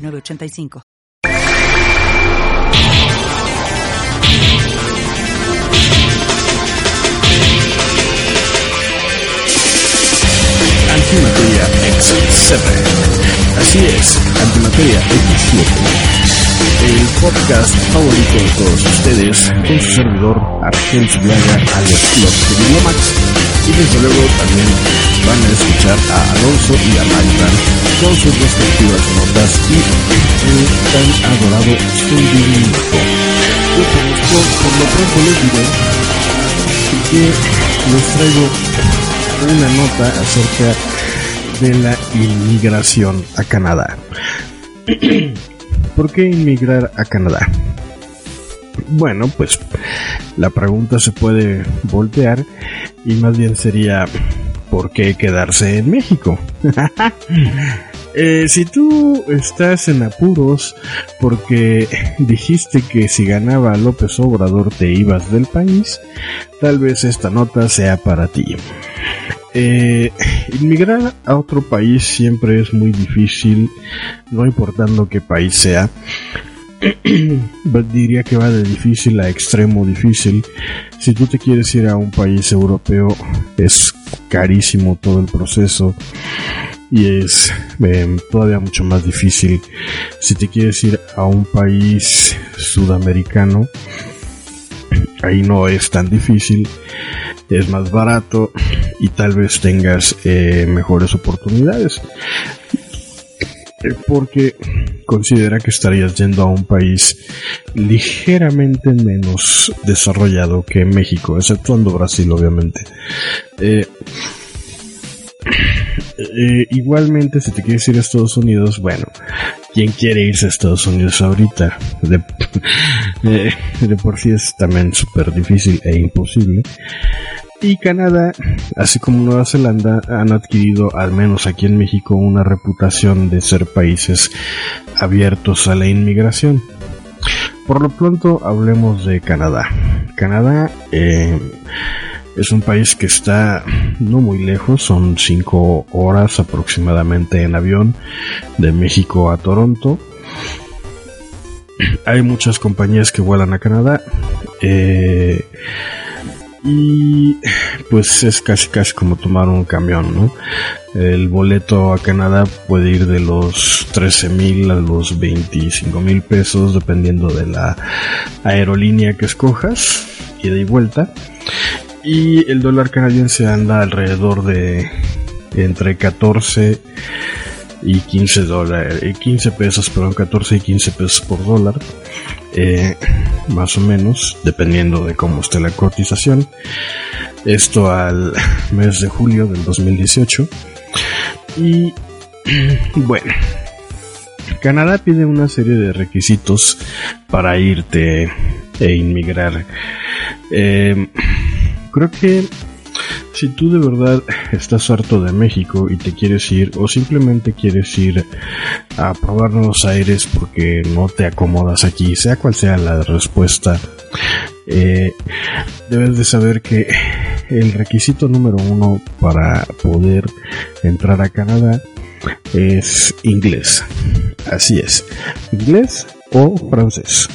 [0.00, 0.82] 906985.
[10.90, 11.64] Antimateria
[11.98, 12.54] X7.
[13.58, 16.20] Así es, Antimateria X7.
[16.82, 23.14] El podcast favorito de todos ustedes, con su servidor Argel Viaga alias Los Diplomax.
[23.66, 27.54] Y desde luego también van a escuchar a Alonso y a Maritan
[28.00, 29.78] con sus respectivas notas y
[30.50, 31.72] el tan adorado
[32.08, 33.00] Zundinito.
[34.30, 35.64] Yo por lo pronto les diré
[37.10, 37.22] que
[37.92, 38.44] les traigo
[39.48, 40.70] una nota acerca
[41.60, 43.96] de la inmigración a Canadá.
[45.96, 47.48] ¿Por qué inmigrar a Canadá?
[48.88, 49.58] Bueno, pues
[50.36, 52.44] la pregunta se puede voltear
[53.04, 54.06] y más bien sería
[54.70, 56.38] ¿por qué quedarse en México?
[58.12, 60.74] Eh, si tú estás en apuros
[61.20, 61.86] porque
[62.18, 66.00] dijiste que si ganaba López Obrador te ibas del país,
[66.60, 68.56] tal vez esta nota sea para ti.
[69.54, 70.10] Eh,
[70.60, 73.70] inmigrar a otro país siempre es muy difícil,
[74.32, 75.88] no importando qué país sea.
[77.92, 80.44] Diría que va de difícil a extremo difícil.
[80.98, 83.08] Si tú te quieres ir a un país europeo,
[83.56, 83.92] es
[84.28, 85.94] carísimo todo el proceso
[86.90, 89.60] y es eh, todavía mucho más difícil.
[90.20, 93.68] Si te quieres ir a un país sudamericano
[95.22, 96.68] ahí no es tan difícil.
[97.48, 98.52] Es más barato
[99.00, 102.00] y tal vez tengas eh, mejores oportunidades
[104.06, 104.54] porque
[105.06, 107.16] considera que estarías yendo a un país
[107.74, 112.84] ligeramente menos desarrollado que México, exceptuando Brasil obviamente.
[113.58, 113.86] Eh,
[116.18, 119.06] eh, igualmente, si te quieres ir a Estados Unidos, bueno,
[119.72, 121.78] ¿quién quiere irse a Estados Unidos ahorita?
[122.02, 122.20] De,
[123.24, 126.62] eh, de por sí es también súper difícil e imposible.
[127.62, 128.32] Y Canadá,
[128.74, 133.66] así como Nueva Zelanda, han adquirido, al menos aquí en México, una reputación de ser
[133.66, 134.30] países
[134.96, 136.62] abiertos a la inmigración.
[137.66, 139.68] Por lo pronto, hablemos de Canadá.
[140.16, 141.38] Canadá eh,
[142.36, 143.62] es un país que está
[143.98, 147.94] no muy lejos, son 5 horas aproximadamente en avión
[148.56, 149.98] de México a Toronto.
[152.06, 154.02] Hay muchas compañías que vuelan a Canadá.
[154.62, 155.44] Eh,
[156.62, 157.38] y
[157.90, 160.34] pues es casi casi como tomar un camión, ¿no?
[160.94, 166.74] El boleto a Canadá puede ir de los 13 mil a los 25 mil pesos
[166.74, 167.76] dependiendo de la
[168.44, 170.06] aerolínea que escojas,
[170.42, 171.12] ida y vuelta.
[172.02, 174.90] Y el dólar canadiense anda alrededor de
[175.54, 176.78] entre 14
[177.82, 181.74] y 15 dólares, 15 pesos, perdón, 14 y 15 pesos por dólar,
[182.54, 182.96] eh,
[183.48, 186.46] más o menos, dependiendo de cómo esté la cotización.
[187.44, 188.32] Esto al
[188.72, 190.48] mes de julio del 2018.
[191.56, 191.92] Y
[192.96, 193.32] bueno,
[194.60, 196.78] Canadá pide una serie de requisitos
[197.28, 198.30] para irte
[198.78, 199.64] e inmigrar.
[200.50, 201.08] Eh,
[201.92, 202.44] creo que
[203.32, 207.96] si tú de verdad estás harto de México y te quieres ir o simplemente quieres
[207.98, 208.24] ir
[208.96, 213.78] a probar nuevos aires porque no te acomodas aquí, sea cual sea la respuesta,
[214.66, 215.12] eh,
[215.88, 216.86] debes de saber que
[217.48, 220.24] el requisito número uno para poder
[220.82, 221.82] entrar a Canadá
[222.54, 223.84] es inglés.
[224.50, 225.04] Así es,
[225.52, 227.28] inglés o francés.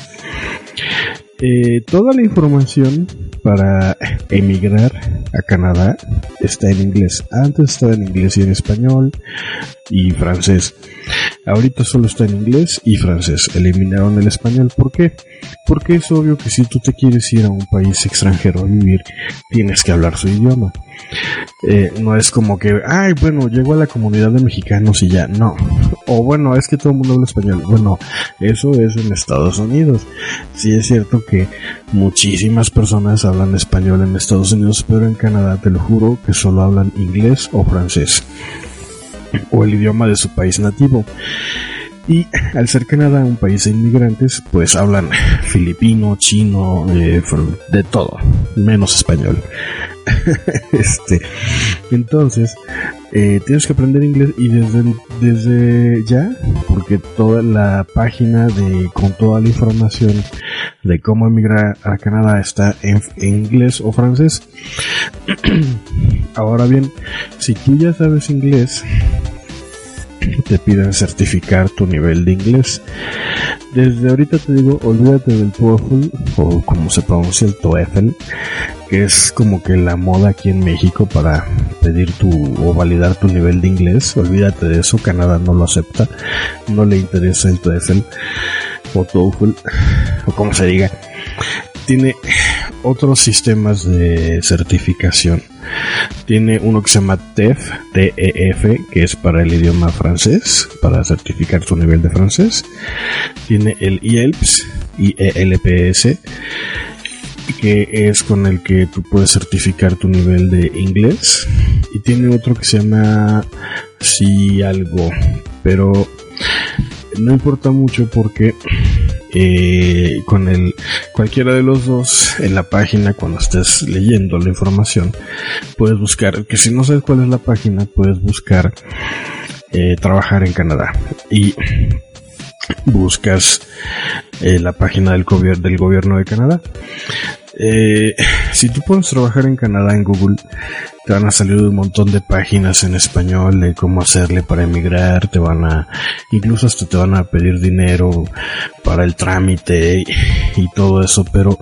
[1.42, 3.08] Eh, toda la información
[3.44, 3.98] para
[4.30, 4.92] emigrar
[5.34, 5.98] a Canadá
[6.40, 7.24] está en inglés.
[7.32, 9.12] Antes estaba en inglés y en español
[9.90, 10.76] y francés.
[11.46, 13.50] Ahorita solo está en inglés y francés.
[13.54, 14.72] Eliminaron el español.
[14.76, 15.14] ¿Por qué?
[15.68, 19.02] Porque es obvio que si tú te quieres ir a un país extranjero a vivir,
[19.50, 20.74] tienes que hablar su idioma.
[21.68, 25.28] Eh, no es como que, ay, bueno, llego a la comunidad de mexicanos y ya,
[25.28, 25.56] no.
[26.08, 27.64] O bueno, es que todo el mundo habla español.
[27.68, 27.98] Bueno,
[28.40, 30.06] eso es en Estados Unidos.
[30.54, 31.48] Sí es cierto que
[31.92, 36.62] muchísimas personas hablan español en Estados Unidos, pero en Canadá te lo juro que solo
[36.62, 38.24] hablan inglés o francés.
[39.52, 41.06] O el idioma de su país nativo.
[42.08, 45.10] Y al ser Canadá un país de inmigrantes, pues hablan
[45.44, 47.22] filipino, chino, eh,
[47.72, 48.20] de todo,
[48.56, 49.42] menos español.
[50.72, 51.20] este,
[51.90, 52.56] entonces,
[53.12, 56.30] eh, tienes que aprender inglés y desde, desde ya,
[56.68, 60.14] porque toda la página de con toda la información
[60.84, 64.44] de cómo emigrar a Canadá está en, inglés o francés.
[66.36, 66.92] Ahora bien,
[67.40, 68.84] si tú ya sabes inglés,
[70.48, 72.82] te piden certificar tu nivel de inglés.
[73.74, 78.10] Desde ahorita te digo, olvídate del TOEFL o como se pronuncia el TOEFL,
[78.90, 81.46] que es como que la moda aquí en México para
[81.82, 82.30] pedir tu
[82.64, 84.16] o validar tu nivel de inglés.
[84.16, 86.08] Olvídate de eso, Canadá no lo acepta,
[86.68, 88.00] no le interesa el TOEFL
[88.94, 89.50] o TOEFL
[90.26, 90.92] o como se diga.
[91.86, 92.16] Tiene
[92.86, 95.42] otros sistemas de certificación.
[96.26, 101.64] Tiene uno que se llama TEF, TEF, que es para el idioma francés, para certificar
[101.64, 102.64] tu nivel de francés.
[103.48, 104.68] Tiene el IELPS,
[104.98, 106.20] IELPS,
[107.60, 111.48] que es con el que tú puedes certificar tu nivel de inglés.
[111.94, 113.46] Y tiene otro que se llama
[114.00, 115.10] Si algo,
[115.64, 116.08] pero
[117.18, 118.54] no importa mucho porque
[119.36, 120.74] eh, con el
[121.12, 125.12] cualquiera de los dos en la página cuando estés leyendo la información
[125.78, 128.74] puedes buscar que si no sabes cuál es la página puedes buscar
[129.72, 130.94] eh, trabajar en Canadá.
[131.30, 131.54] Y
[132.86, 133.62] buscas
[134.42, 135.26] eh, la página del,
[135.60, 136.62] del gobierno de Canadá
[137.58, 138.16] eh,
[138.54, 140.36] si tú puedes trabajar en Canadá en Google,
[141.06, 145.28] te van a salir un montón de páginas en español de cómo hacerle para emigrar,
[145.28, 145.88] te van a,
[146.32, 148.26] incluso hasta te van a pedir dinero
[148.84, 150.04] para el trámite
[150.56, 151.58] y, todo eso, pero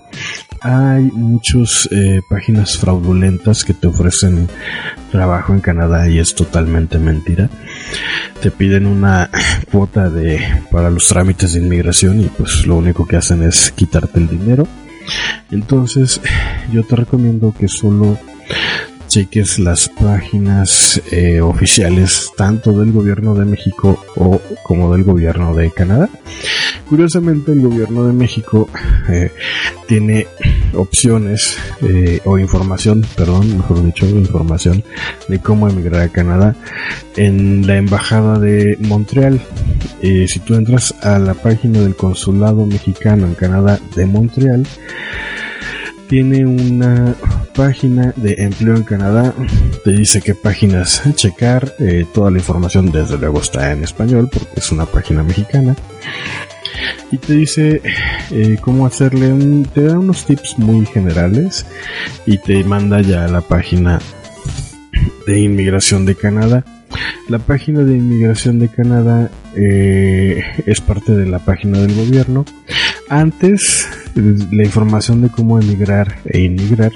[0.61, 4.47] hay muchas eh, páginas fraudulentas que te ofrecen
[5.11, 7.49] trabajo en Canadá y es totalmente mentira.
[8.41, 9.29] Te piden una
[9.71, 10.41] cuota de
[10.71, 14.67] para los trámites de inmigración y pues lo único que hacen es quitarte el dinero
[15.51, 16.21] entonces,
[16.71, 18.17] yo te recomiendo que solo
[19.07, 25.69] cheques las páginas eh, oficiales tanto del gobierno de México o como del gobierno de
[25.69, 26.09] Canadá.
[26.89, 28.67] Curiosamente el gobierno de México
[29.09, 29.31] eh,
[29.87, 30.25] tiene
[30.75, 34.83] opciones eh, o información, perdón, mejor dicho, información
[35.27, 36.55] de cómo emigrar a Canadá
[37.15, 39.41] en la embajada de Montreal.
[40.01, 44.65] si tú entras a la página del consulado mexicano en Canadá de Montreal,
[46.13, 47.15] tiene una
[47.55, 49.33] página de empleo en Canadá.
[49.83, 51.73] Te dice qué páginas checar.
[51.79, 55.75] Eh, toda la información desde luego está en español porque es una página mexicana.
[57.11, 57.81] Y te dice
[58.31, 59.65] eh, cómo hacerle un...
[59.65, 61.65] Te da unos tips muy generales
[62.25, 63.99] y te manda ya a la página
[65.27, 66.65] de inmigración de Canadá.
[67.29, 72.45] La página de inmigración de Canadá eh, es parte de la página del gobierno.
[73.13, 76.91] Antes la información de cómo emigrar e inmigrar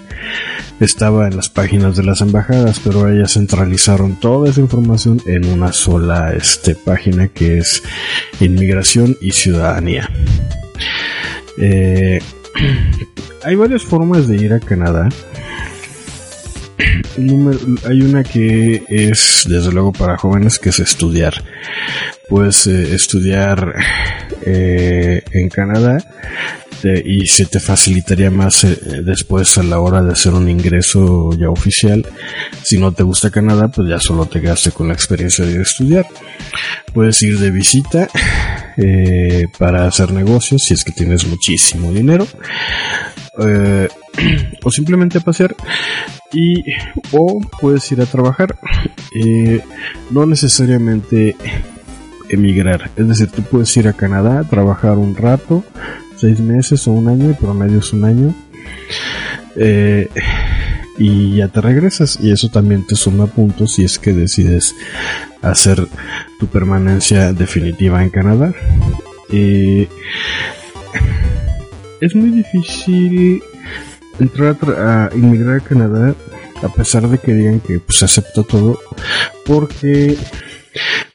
[0.80, 5.72] estaba en las páginas de las embajadas, pero ellas centralizaron toda esa información en una
[5.74, 7.84] sola este, página que es
[8.40, 10.10] Inmigración y Ciudadanía.
[11.60, 12.20] Eh,
[13.44, 15.10] hay varias formas de ir a Canadá.
[17.86, 21.44] hay una que es, desde luego, para jóvenes, que es estudiar.
[22.30, 23.74] Puedes eh, estudiar
[24.46, 25.98] eh, en Canadá
[26.84, 31.50] y se te facilitaría más eh, después a la hora de hacer un ingreso ya
[31.50, 32.06] oficial.
[32.64, 36.06] Si no te gusta Canadá, pues ya solo te gastes con la experiencia de estudiar.
[36.94, 38.08] Puedes ir de visita
[38.78, 42.28] eh, para hacer negocios si es que tienes muchísimo dinero.
[43.40, 43.88] Eh,
[44.64, 45.56] o simplemente pasear
[46.34, 46.64] y
[47.12, 48.58] o puedes ir a trabajar
[50.10, 51.36] no necesariamente
[52.30, 55.64] emigrar es decir tú puedes ir a Canadá trabajar un rato
[56.18, 58.34] seis meses o un año, y promedio es un año.
[59.56, 60.10] Eh,
[60.98, 64.76] y ya te regresas y eso también te suma puntos si es que decides
[65.44, 65.88] hacer
[66.40, 68.52] tu permanencia definitiva en Canadá.
[69.30, 69.90] Es
[72.16, 73.44] muy difícil
[74.20, 76.16] entrar a, inmigrar a Canadá
[76.64, 78.80] a pesar de que digan que pues acepta todo
[79.46, 80.18] porque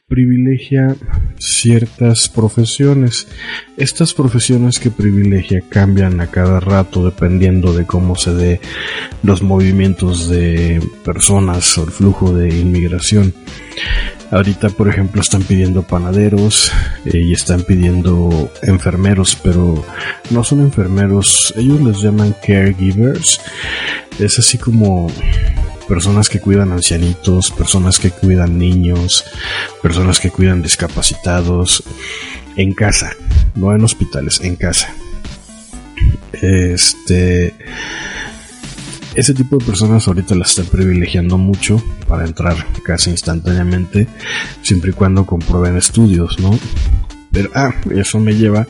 [0.07, 0.95] privilegia
[1.39, 3.27] ciertas profesiones.
[3.77, 8.61] Estas profesiones que privilegia cambian a cada rato dependiendo de cómo se dé
[9.23, 13.33] los movimientos de personas o el flujo de inmigración.
[14.31, 16.71] Ahorita, por ejemplo, están pidiendo panaderos
[17.05, 19.85] eh, y están pidiendo enfermeros, pero
[20.31, 23.39] no son enfermeros, ellos les llaman caregivers.
[24.19, 25.07] Es así como
[25.87, 29.25] personas que cuidan ancianitos, personas que cuidan niños,
[29.81, 31.83] personas que cuidan discapacitados
[32.55, 33.11] en casa,
[33.55, 34.93] no en hospitales, en casa.
[36.33, 37.53] Este
[39.15, 44.07] ese tipo de personas ahorita las están privilegiando mucho para entrar casi instantáneamente,
[44.63, 46.57] siempre y cuando comprueben estudios, ¿no?
[47.33, 48.67] Pero, ah, eso me lleva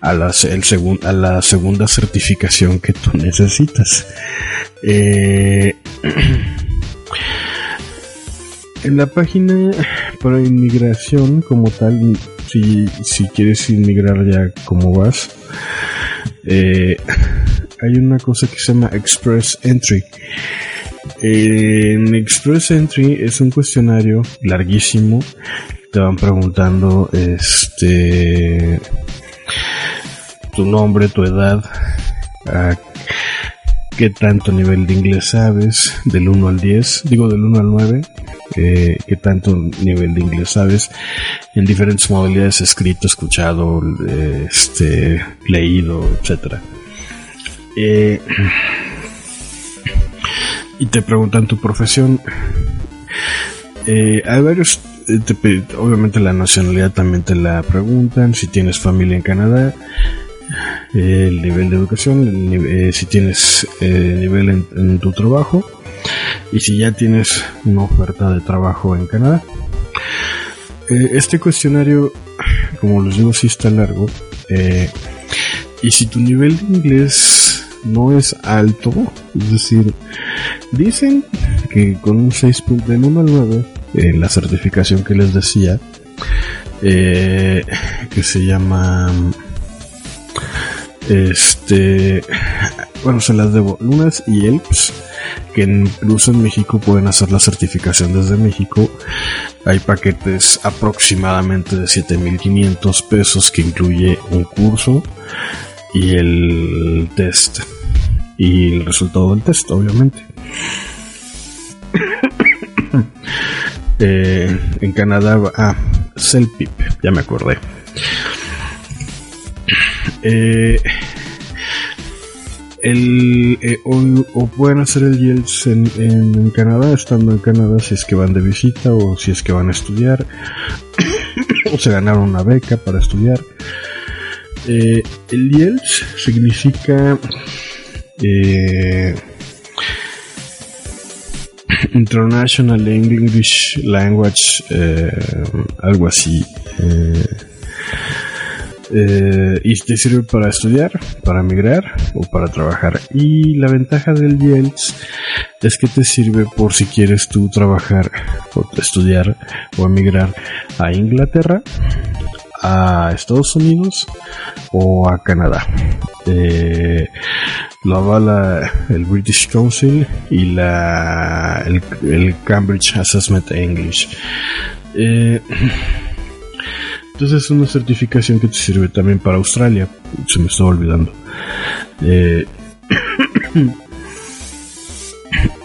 [0.00, 4.08] a, el a la segunda certificación que tú necesitas.
[4.82, 5.76] Eh,
[8.84, 9.70] en la página
[10.20, 12.88] para inmigración como tal, si,
[13.34, 15.30] quieres inmigrar ya como vas,
[16.44, 16.96] eh,
[17.80, 20.02] hay una cosa que se llama Express Entry.
[21.22, 25.20] En Express Entry es un cuestionario larguísimo
[25.92, 28.80] te van preguntando este
[30.54, 31.64] tu nombre, tu edad,
[33.96, 38.02] qué tanto nivel de inglés sabes, del 1 al 10, digo del 1 al 9,
[38.56, 40.90] eh, qué tanto nivel de inglés sabes
[41.54, 43.82] en diferentes modalidades, escrito, escuchado,
[44.48, 46.60] este, leído, etcétera.
[47.76, 48.20] Eh,
[50.78, 52.20] y te preguntan tu profesión.
[53.86, 59.22] Eh, hay varios eh, obviamente la nacionalidad también te la preguntan, si tienes familia en
[59.22, 59.74] Canadá,
[60.94, 65.64] el nivel de educación, eh, si tienes eh, nivel en, tu trabajo
[66.52, 69.42] y si ya tienes una oferta de trabajo en Canadá.
[70.88, 72.12] este cuestionario,
[72.80, 74.06] como les digo, sí está largo.
[75.82, 78.92] y si tu nivel de inglés no es alto,
[79.38, 79.94] es decir,
[80.72, 81.24] dicen
[81.70, 85.78] que con un 6.1 al 9 la certificación que les decía,
[86.82, 87.64] eh,
[88.08, 89.12] que se llama,
[91.08, 92.22] este,
[93.04, 94.92] bueno, se las debo, Lunas y ELPS,
[95.54, 98.90] que incluso en México pueden hacer la certificación desde México.
[99.64, 105.02] Hay paquetes aproximadamente de 7.500 pesos que incluye un curso
[105.92, 107.60] y el test
[108.38, 110.24] y el resultado del test, obviamente.
[114.02, 115.76] Eh, en Canadá, ah,
[116.16, 116.70] Celpip,
[117.02, 117.58] ya me acordé.
[120.22, 120.80] Eh,
[122.82, 128.14] el, eh, o, pueden hacer el IELTS en, Canadá, estando en Canadá, si es que
[128.14, 130.24] van de visita o si es que van a estudiar,
[131.70, 133.38] o se ganaron una beca para estudiar.
[134.66, 137.18] el IELTS significa
[141.92, 145.10] International English Language, eh,
[145.82, 146.44] algo así.
[146.78, 147.24] Eh,
[148.92, 150.90] eh, y te sirve para estudiar,
[151.22, 153.00] para migrar o para trabajar.
[153.14, 154.96] Y la ventaja del IELTS
[155.62, 158.10] es que te sirve por si quieres tú trabajar
[158.54, 159.36] o estudiar
[159.76, 160.34] o emigrar
[160.78, 161.62] a Inglaterra,
[162.60, 164.06] a Estados Unidos
[164.72, 165.66] o a Canadá.
[166.26, 167.08] Eh,
[167.82, 174.16] lo avala el British Council y la, el, Cambridge Assessment English.
[174.94, 175.40] Eh,
[177.12, 179.88] entonces es una certificación que te sirve también para Australia.
[180.26, 181.12] Se me estaba olvidando.
[182.02, 182.46] Eh,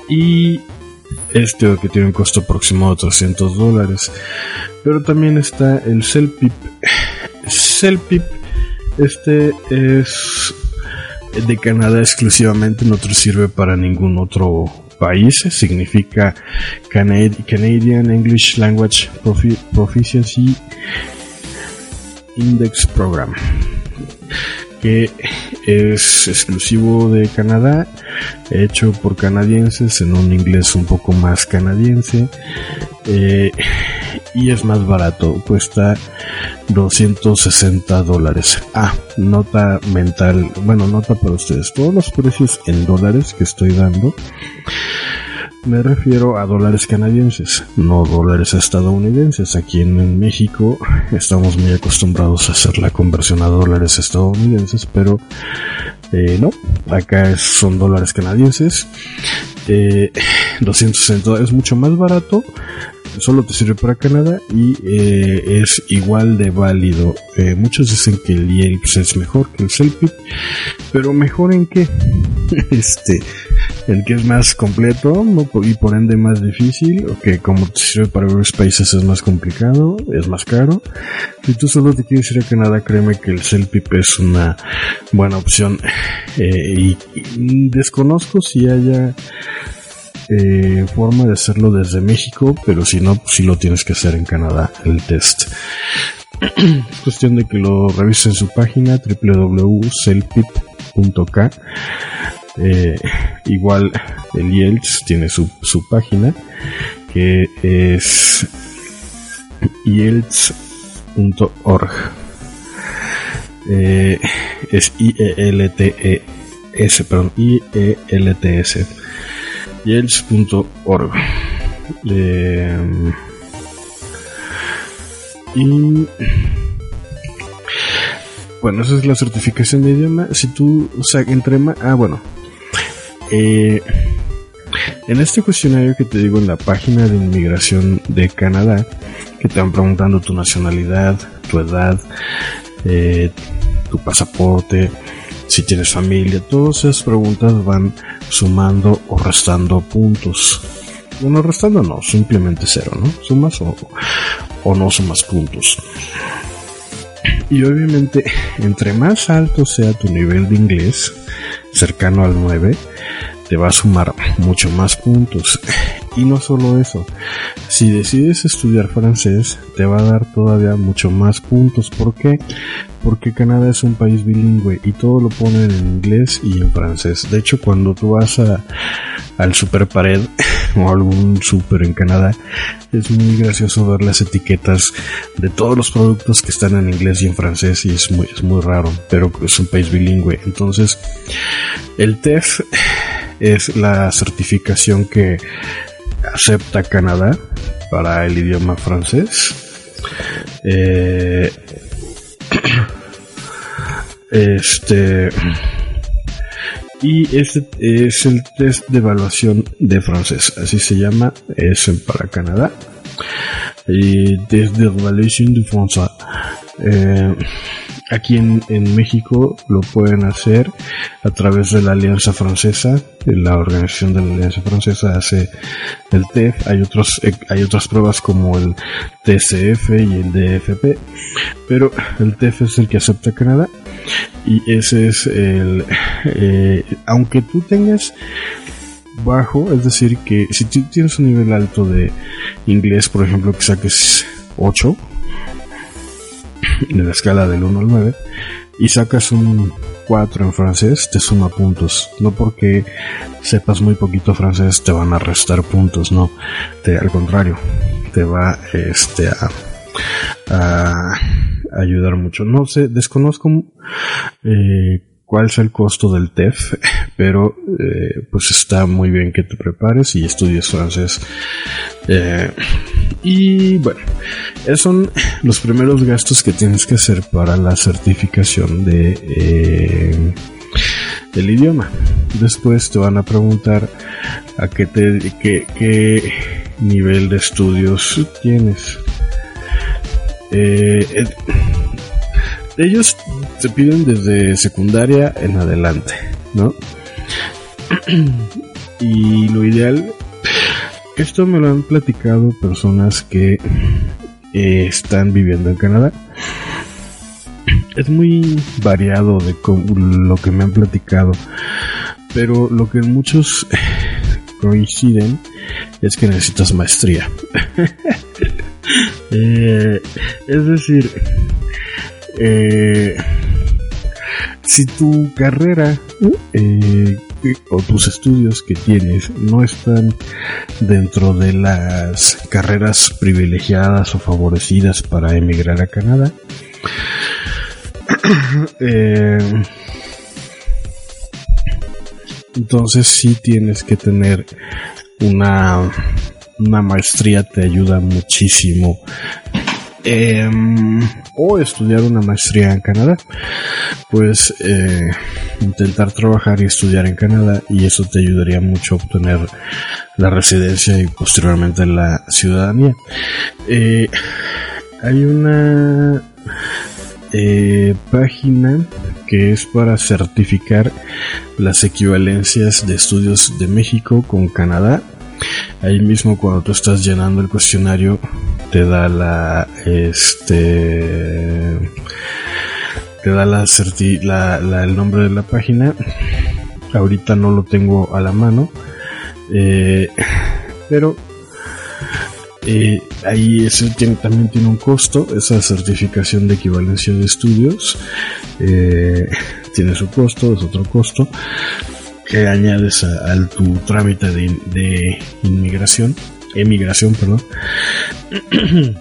[0.09, 0.59] y
[1.33, 4.11] este que tiene un costo aproximado de 300 dólares.
[4.85, 6.53] Pero también está el CELPIP.
[7.49, 8.21] CELPIP,
[8.99, 10.53] este es
[11.47, 14.65] de Canadá exclusivamente, no te sirve para ningún otro
[14.99, 15.43] país.
[15.49, 16.35] Significa
[16.89, 19.09] Canadian English Language
[19.73, 20.55] Proficiency
[22.37, 23.33] Index Program
[24.85, 25.09] que
[25.65, 27.87] es exclusivo de Canadá,
[28.51, 32.27] hecho por canadienses en un inglés un poco más canadiense
[33.07, 33.51] eh,
[34.35, 35.95] y es más barato, cuesta
[36.69, 38.61] 260 dólares.
[38.73, 44.13] Ah, nota mental, bueno, nota para ustedes, todos los precios en dólares que estoy dando
[45.65, 49.55] me refiero a dólares canadienses, no dólares estadounidenses.
[49.55, 50.77] Aquí en México
[51.11, 55.19] estamos muy acostumbrados a hacer la conversión a dólares estadounidenses, pero
[56.11, 56.51] eh, no,
[56.93, 58.87] acá son dólares canadienses.
[59.67, 60.11] Eh,
[60.61, 62.43] 260 es mucho más barato
[63.19, 67.15] solo te sirve para Canadá y eh, es igual de válido.
[67.37, 70.11] Eh, muchos dicen que el IELTS es mejor que el CELPIP,
[70.91, 71.87] pero mejor en qué?
[72.71, 73.21] este,
[73.87, 75.25] el que es más completo
[75.63, 79.21] y por ende más difícil, o que como te sirve para varios países es más
[79.21, 80.81] complicado, es más caro.
[81.43, 84.57] Si tú solo te quieres ir a Canadá, créeme que el CELPIP es una
[85.11, 85.79] buena opción.
[86.37, 86.95] Eh,
[87.37, 89.13] y desconozco si haya
[90.29, 94.25] eh, forma de hacerlo desde México, pero si no, si lo tienes que hacer en
[94.25, 95.43] Canadá, el test.
[96.41, 96.51] es
[97.03, 101.49] cuestión de que lo revisen en su página www.celpip.k.
[102.57, 102.95] Eh,
[103.45, 103.91] igual
[104.33, 106.33] el IELTS tiene su, su página
[107.13, 108.47] que es
[109.85, 111.91] IELTS.org.
[113.67, 114.19] Eh,
[114.71, 118.85] es I-E-L-T-E-S, perdón, I-E-L-T-S.
[119.85, 121.11] IELTS.org.
[122.09, 122.77] Eh,
[125.55, 126.07] y
[128.61, 130.27] bueno, esa es la certificación de idioma.
[130.31, 132.19] Si tú, o sea, entre más, ah, bueno,
[133.31, 133.81] eh,
[135.07, 138.85] en este cuestionario que te digo en la página de inmigración de Canadá,
[139.39, 141.15] que te van preguntando tu nacionalidad,
[141.49, 141.99] tu edad,
[142.85, 143.29] eh,
[143.89, 144.89] tu pasaporte,
[145.55, 147.93] si tienes familia, todas esas preguntas van
[148.27, 150.59] sumando o restando puntos.
[151.21, 153.09] Bueno, restando no, simplemente cero, ¿no?
[153.23, 153.73] Sumas o,
[154.65, 155.77] o no sumas puntos.
[157.49, 158.25] Y obviamente,
[158.57, 161.13] entre más alto sea tu nivel de inglés,
[161.71, 162.75] cercano al 9,
[163.47, 165.59] te va a sumar mucho más puntos.
[166.15, 167.05] Y no solo eso,
[167.67, 171.89] si decides estudiar francés, te va a dar todavía mucho más puntos.
[171.89, 172.39] ¿Por qué?
[173.03, 177.29] Porque Canadá es un país bilingüe y todo lo ponen en inglés y en francés.
[177.29, 178.63] De hecho, cuando tú vas a,
[179.37, 180.21] al super pared
[180.77, 182.31] o algún super en Canadá,
[182.93, 184.93] es muy gracioso ver las etiquetas
[185.37, 188.41] de todos los productos que están en inglés y en francés y es muy, es
[188.41, 190.39] muy raro, pero es un país bilingüe.
[190.45, 190.97] Entonces,
[191.97, 192.61] el TEF
[193.39, 195.37] es la certificación que
[196.33, 197.37] acepta Canadá
[197.91, 199.55] para el idioma francés.
[200.63, 201.51] Eh,
[204.31, 205.29] este
[207.01, 212.71] y este es el test de evaluación de francés, así se llama, es para Canadá.
[213.87, 216.09] Y test de evaluación de francés.
[218.11, 218.61] Aquí en,
[218.95, 220.69] México lo pueden hacer
[221.23, 223.01] a través de la Alianza Francesa.
[223.25, 225.49] La organización de la Alianza Francesa hace
[226.11, 226.67] el TEF.
[226.67, 228.75] Hay otros, eh, hay otras pruebas como el
[229.23, 230.97] TCF y el DFP.
[231.67, 233.67] Pero el TEF es el que acepta Canadá.
[234.45, 235.83] Y ese es el,
[236.25, 238.13] eh, aunque tú tengas
[239.23, 242.11] bajo, es decir, que si tú tienes un nivel alto de
[242.67, 244.25] inglés, por ejemplo, que saques
[244.57, 244.95] 8,
[246.89, 248.15] de la escala del 1 al 9
[248.79, 249.73] y sacas un
[250.07, 252.09] 4 en francés, te suma puntos.
[252.19, 252.85] No porque
[253.41, 256.31] sepas muy poquito francés te van a restar puntos, no.
[256.85, 257.57] Al contrario,
[258.13, 259.49] te va este, a,
[260.51, 261.13] a
[261.75, 262.43] ayudar mucho.
[262.43, 263.49] No sé, desconozco
[264.43, 266.75] eh, cuál es el costo del TEF,
[267.17, 271.19] pero eh, pues está muy bien que te prepares y estudies francés.
[272.07, 272.51] Eh,
[273.25, 273.99] y bueno,
[274.65, 275.11] esos son
[275.41, 280.33] los primeros gastos que tienes que hacer para la certificación de eh,
[281.33, 281.89] el idioma.
[282.39, 283.89] Después te van a preguntar
[284.57, 286.33] a qué, te, qué, qué
[286.79, 288.99] nivel de estudios tienes.
[290.51, 291.25] Eh,
[292.77, 293.17] ellos
[293.59, 296.13] te piden desde secundaria en adelante,
[296.53, 296.75] ¿no?
[298.99, 300.13] y lo ideal,
[301.17, 303.57] esto me lo han platicado personas que
[304.53, 306.11] eh, están viviendo en Canadá.
[307.95, 309.55] Es muy variado de
[309.95, 311.31] lo que me han platicado,
[312.33, 313.65] pero lo que muchos
[314.61, 315.39] coinciden
[316.01, 317.29] es que necesitas maestría.
[319.31, 319.99] Eh,
[320.47, 321.11] es decir,
[322.39, 323.17] eh,
[324.63, 325.97] si tu carrera
[326.53, 327.17] eh,
[327.69, 330.13] o tus estudios que tienes no están
[330.79, 336.31] dentro de las carreras privilegiadas o favorecidas para emigrar a Canadá,
[338.79, 339.63] eh,
[342.55, 344.45] entonces sí tienes que tener
[345.21, 345.91] una,
[346.59, 348.99] una maestría, te ayuda muchísimo
[350.07, 351.01] Em,
[351.33, 353.17] o estudiar una maestría en Canadá,
[354.11, 355.09] pues eh,
[355.61, 359.39] intentar trabajar y estudiar en Canadá y eso te ayudaría mucho a obtener
[360.17, 362.93] la residencia y posteriormente la ciudadanía.
[363.67, 364.07] Eh,
[365.01, 366.21] hay una
[367.33, 368.85] eh, página
[369.25, 370.91] que es para certificar
[371.57, 375.01] las equivalencias de estudios de México con Canadá
[375.81, 378.19] Ahí mismo cuando tú estás llenando el cuestionario
[378.71, 381.79] te da la este
[383.23, 385.95] te da la, el nombre de la página.
[386.93, 388.69] Ahorita no lo tengo a la mano.
[389.51, 390.07] Eh,
[390.89, 391.15] pero
[392.67, 393.85] eh, ahí eso
[394.21, 397.97] también tiene un costo, esa certificación de equivalencia de estudios
[398.59, 399.29] eh,
[399.73, 401.27] tiene su costo, es otro costo
[402.27, 406.15] que añades a, tu trámite de, inmigración,
[406.55, 407.43] emigración, perdón.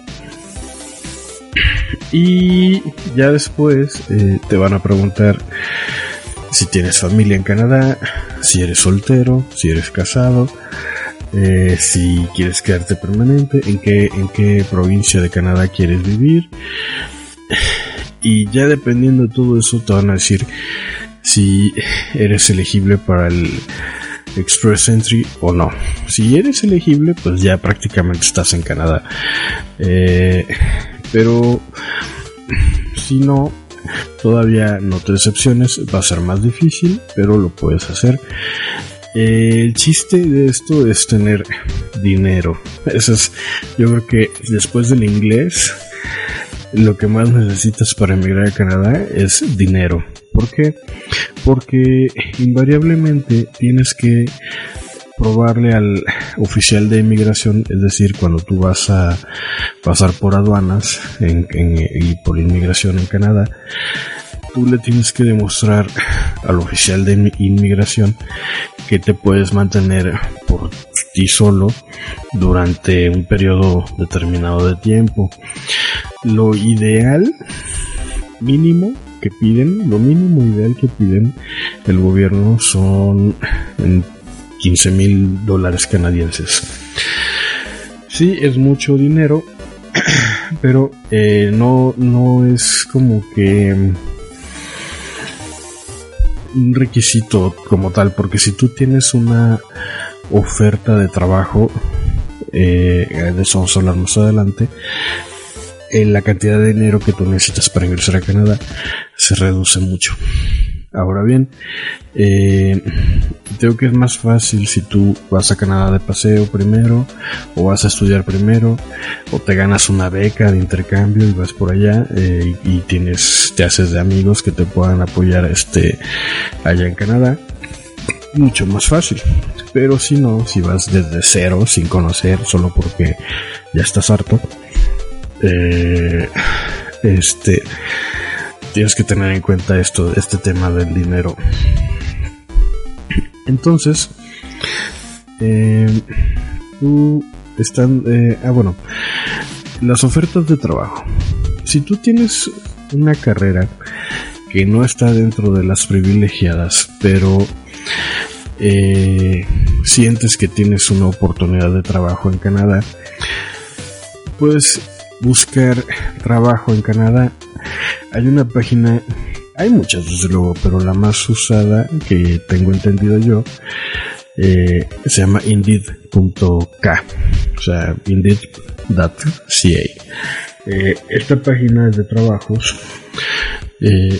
[2.11, 2.81] y
[3.15, 5.37] ya después eh, te van a preguntar
[6.51, 7.97] si tienes familia en Canadá,
[8.41, 10.47] si eres soltero, si eres casado,
[11.33, 16.49] eh, si quieres quedarte permanente, en qué, en qué provincia de Canadá quieres vivir.
[18.21, 20.45] Y ya dependiendo de todo eso te van a decir
[21.25, 21.73] si
[22.13, 23.49] eres elegible para el
[24.37, 25.69] Express Entry o no.
[26.07, 29.03] Si eres elegible, pues ya prácticamente estás en Canadá.
[29.79, 30.45] Eh,
[31.11, 31.59] pero
[32.95, 33.51] si no,
[34.21, 38.19] todavía no te decepciones, va a ser más difícil, pero lo puedes hacer
[39.15, 41.43] el chiste de esto es tener
[42.01, 42.59] dinero.
[42.85, 43.31] Eso es,
[43.77, 45.73] yo creo que después del inglés,
[46.75, 50.03] lo que más necesitas para emigrar a Canadá es dinero.
[50.33, 50.75] ¿Por qué?
[51.43, 52.07] Porque
[52.39, 54.25] invariablemente tienes que
[55.17, 56.03] probarle al
[56.37, 59.17] oficial de inmigración, es decir, cuando tú vas a
[59.81, 63.45] pasar por aduanas y por inmigración en Canadá,
[64.55, 65.85] tú le tienes que demostrar
[66.47, 68.15] al oficial de inmigración
[68.87, 70.13] que te puedes mantener
[70.47, 70.69] por
[71.13, 71.67] ti solo
[72.31, 75.29] durante un periodo determinado de tiempo.
[76.23, 77.35] Lo ideal
[78.39, 81.33] mínimo que piden, lo mínimo ideal que piden
[81.85, 83.35] el gobierno son
[84.59, 86.63] 15 mil dólares canadienses.
[88.07, 89.43] Sí, es mucho dinero,
[90.61, 93.91] pero eh, no, no es como que
[96.55, 99.59] un requisito como tal, porque si tú tienes una
[100.31, 101.71] oferta de trabajo,
[102.51, 104.67] eh, de eso vamos a hablar más adelante,
[105.91, 108.59] en la cantidad de dinero que tú necesitas para ingresar a Canadá
[109.15, 110.15] se reduce mucho.
[110.95, 111.49] Ahora bien,
[112.13, 112.81] eh,
[113.59, 117.05] creo que es más fácil si tú vas a Canadá de paseo primero,
[117.55, 118.77] o vas a estudiar primero,
[119.31, 123.63] o te ganas una beca de intercambio y vas por allá eh, y, tienes, te
[123.63, 125.99] haces de amigos que te puedan apoyar este
[126.63, 127.37] allá en Canadá.
[128.33, 129.21] Mucho más fácil.
[129.73, 133.15] Pero si no, si vas desde cero, sin conocer, solo porque
[133.73, 134.39] ya estás harto,
[135.41, 136.29] eh,
[137.03, 137.63] este
[138.75, 141.37] tienes que tener en cuenta esto, este tema del dinero.
[143.47, 144.09] Entonces,
[145.39, 146.01] eh,
[146.81, 147.23] tú
[147.57, 148.75] están, eh, ah bueno,
[149.79, 151.05] las ofertas de trabajo.
[151.63, 152.51] Si tú tienes
[152.91, 153.65] una carrera
[154.51, 157.37] que no está dentro de las privilegiadas, pero
[158.59, 159.47] eh,
[159.85, 162.81] sientes que tienes una oportunidad de trabajo en Canadá,
[164.37, 164.81] puedes
[165.21, 165.81] buscar
[166.21, 167.31] trabajo en Canadá
[168.11, 169.01] hay una página,
[169.55, 173.43] hay muchas desde luego, pero la más usada que tengo entendido yo
[174.37, 177.03] eh, se llama indeed.k,
[177.57, 179.13] o sea, indeed.ca.
[180.67, 182.79] Eh, esta página es de trabajos
[183.79, 184.19] eh,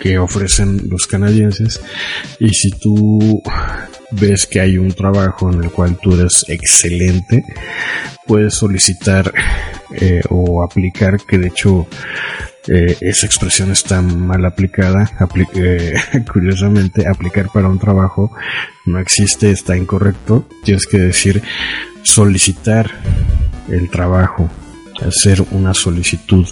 [0.00, 1.80] que ofrecen los canadienses
[2.38, 3.42] y si tú
[4.10, 7.44] ves que hay un trabajo en el cual tú eres excelente,
[8.26, 9.32] puedes solicitar
[9.94, 11.86] eh, o aplicar, que de hecho
[12.68, 15.10] eh, esa expresión está mal aplicada.
[15.54, 15.94] Eh,
[16.32, 18.30] curiosamente, aplicar para un trabajo
[18.84, 20.46] no existe, está incorrecto.
[20.64, 21.42] Tienes que decir
[22.02, 22.90] solicitar
[23.68, 24.50] el trabajo,
[25.06, 26.46] hacer una solicitud,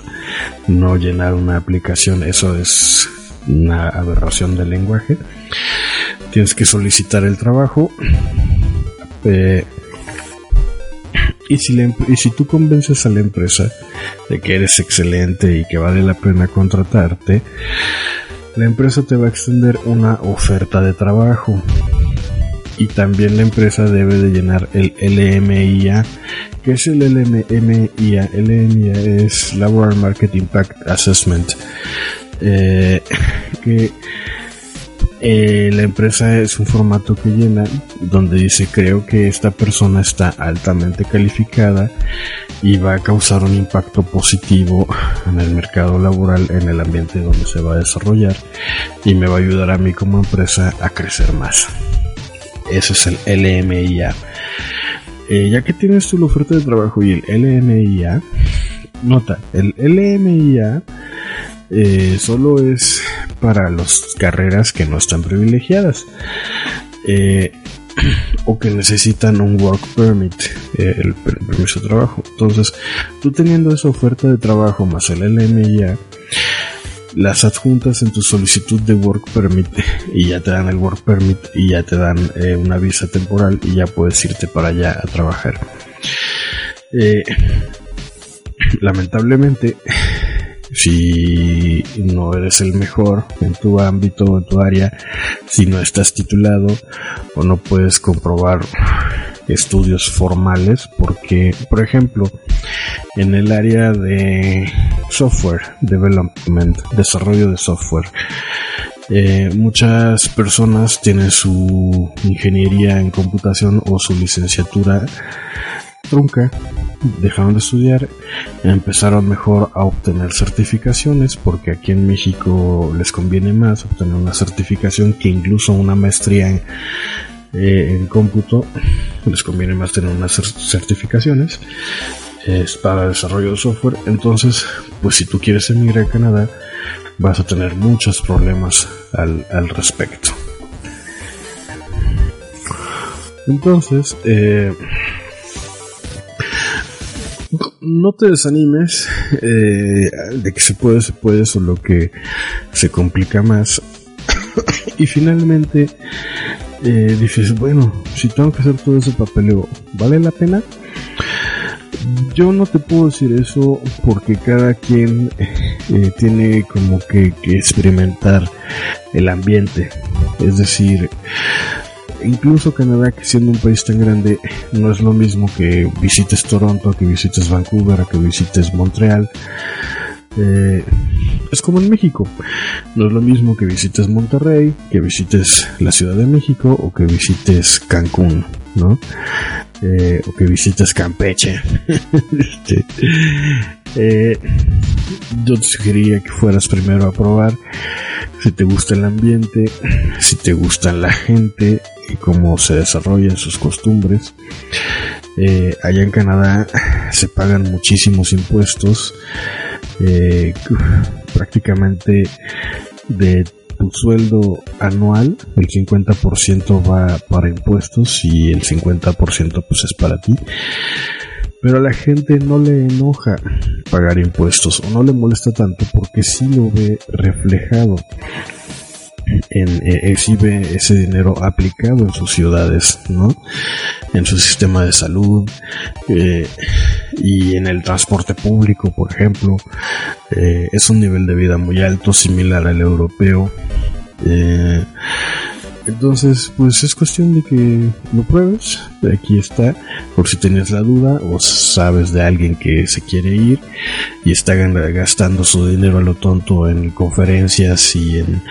[0.69, 2.23] no llenar una aplicación.
[2.23, 3.09] Eso es
[3.47, 5.19] una aberración del lenguaje.
[6.33, 7.91] Tienes que solicitar el trabajo.
[9.25, 9.65] Eh,
[11.49, 11.79] y si,
[12.09, 13.71] y si tú convences a la empresa
[14.29, 17.43] de que eres excelente y que vale la pena contratarte,
[18.57, 21.63] la empresa te va a extender una oferta de trabajo.
[22.79, 26.05] Y también la empresa debe de llenar el LMIA.
[26.63, 28.31] ¿Qué es el LMIA?
[28.35, 31.53] LMIA es Laboral Market Impact Assessment.
[32.41, 33.03] Eh,
[33.65, 33.93] que
[35.21, 37.65] eh, la empresa es un formato que llena
[38.01, 41.91] donde dice creo que esta persona está altamente calificada
[42.63, 44.87] y va a causar un impacto positivo
[45.27, 48.37] en el mercado laboral en el ambiente donde se va a desarrollar
[49.05, 51.67] y me va a ayudar a mí como empresa a crecer más.
[52.71, 54.15] Ese es el LMIA.
[55.29, 58.21] Eh, ya que tienes tu oferta de trabajo y el LMIA,
[59.03, 60.83] nota, el LMIA
[61.71, 63.03] eh, solo es
[63.41, 66.05] para las carreras que no están privilegiadas.
[67.07, 67.53] Eh,
[68.45, 70.35] o que necesitan un work permit,
[70.77, 72.23] eh, el permiso de trabajo.
[72.33, 72.75] Entonces,
[73.23, 75.97] tú teniendo esa oferta de trabajo más el LMIA,
[77.15, 79.69] las adjuntas en tu solicitud de work permit
[80.13, 83.59] y ya te dan el work permit y ya te dan eh, una visa temporal
[83.63, 85.59] y ya puedes irte para allá a trabajar.
[88.81, 89.77] Lamentablemente,
[90.77, 94.93] si no eres el mejor en tu ámbito, en tu área,
[95.49, 96.67] si no estás titulado
[97.35, 98.61] o no puedes comprobar
[99.49, 102.31] estudios formales porque, por ejemplo,
[103.17, 104.71] en el área de
[105.09, 108.07] software development, desarrollo de software,
[109.09, 115.07] eh, muchas personas tienen su ingeniería en computación o su licenciatura
[116.07, 116.51] trunca,
[117.21, 118.09] dejaron de estudiar,
[118.65, 125.13] empezaron mejor a obtener certificaciones, porque aquí en México les conviene más obtener una certificación
[125.13, 126.63] que incluso una maestría en,
[127.53, 128.65] eh, en cómputo,
[129.25, 131.61] les conviene más tener unas certificaciones
[132.47, 133.97] es para desarrollo de software.
[134.07, 134.65] Entonces,
[135.03, 136.49] pues si tú quieres emigrar a Canadá,
[137.19, 140.31] vas a tener muchos problemas al, al respecto.
[143.49, 144.73] Entonces, eh,
[147.87, 149.09] no te desanimes
[149.43, 152.11] eh, de que se puede, se puede, solo que
[152.73, 153.81] se complica más.
[154.99, 155.89] y finalmente
[156.83, 160.63] eh, dices, bueno, si tengo que hacer todo ese papeleo, ¿vale la pena?
[162.35, 165.31] Yo no te puedo decir eso porque cada quien
[165.89, 168.49] eh, tiene como que, que experimentar
[169.15, 169.89] el ambiente.
[170.41, 171.09] Es decir,
[172.25, 174.39] incluso Canadá, que siendo un país tan grande,
[174.73, 179.29] no es lo mismo que visites Toronto, que visites Vancouver, que visites Montreal.
[180.39, 180.85] Eh,
[181.51, 182.29] es como en México.
[182.95, 187.05] No es lo mismo que visites Monterrey, que visites la Ciudad de México o que
[187.05, 188.99] visites Cancún, ¿no?
[189.83, 191.61] Eh, o que visites Campeche.
[192.39, 192.85] Este,
[193.97, 194.39] eh,
[195.45, 197.55] yo te sugeriría que fueras primero a probar
[198.43, 199.71] si te gusta el ambiente,
[200.19, 204.35] si te gusta la gente y cómo se desarrollan sus costumbres.
[205.37, 206.67] Eh, allá en Canadá
[207.13, 209.15] se pagan muchísimos impuestos,
[210.01, 210.55] eh,
[211.35, 212.25] prácticamente
[213.09, 213.45] de
[213.77, 220.35] tu sueldo anual, el 50% va para impuestos y el 50% pues es para ti.
[221.61, 223.37] Pero a la gente no le enoja
[223.91, 227.97] pagar impuestos o no le molesta tanto porque sí lo ve reflejado
[229.51, 233.29] en, eh, exhibe ese dinero aplicado en sus ciudades, ¿no?
[234.13, 235.49] En su sistema de salud
[236.09, 236.47] eh,
[237.19, 239.57] y en el transporte público, por ejemplo,
[240.31, 243.51] eh, es un nivel de vida muy alto, similar al europeo.
[245.87, 248.81] Entonces, pues es cuestión de que lo pruebes.
[249.13, 249.75] Aquí está,
[250.15, 253.61] por si tenías la duda o sabes de alguien que se quiere ir
[254.25, 258.43] y está gastando su dinero a lo tonto en conferencias y en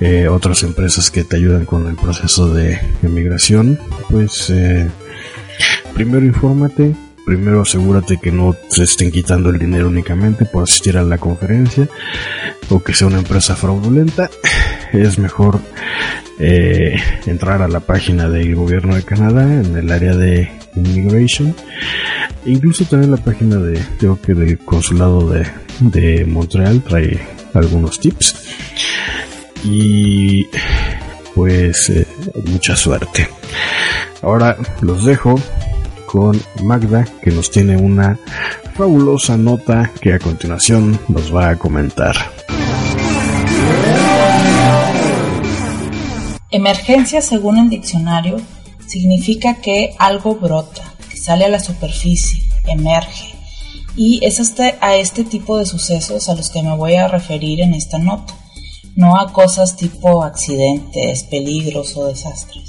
[0.00, 3.78] eh, otras empresas que te ayudan con el proceso de emigración.
[4.08, 4.88] Pues eh,
[5.94, 11.02] primero infórmate, primero asegúrate que no te estén quitando el dinero únicamente por asistir a
[11.02, 11.88] la conferencia
[12.68, 14.30] o que sea una empresa fraudulenta.
[14.92, 15.58] Es mejor
[16.38, 21.54] eh, entrar a la página del gobierno de Canadá en el área de immigration.
[22.44, 25.46] Incluso también la página de, creo que del consulado de,
[25.80, 27.18] de Montreal trae
[27.54, 28.36] algunos tips.
[29.64, 30.46] Y
[31.34, 32.06] pues eh,
[32.44, 33.28] mucha suerte.
[34.20, 35.40] Ahora los dejo
[36.12, 38.18] con Magda que nos tiene una
[38.74, 42.14] fabulosa nota que a continuación nos va a comentar.
[46.50, 48.36] Emergencia, según el diccionario,
[48.86, 53.34] significa que algo brota, que sale a la superficie, emerge.
[53.96, 57.62] Y es hasta a este tipo de sucesos a los que me voy a referir
[57.62, 58.34] en esta nota,
[58.96, 62.68] no a cosas tipo accidentes, peligros o desastres.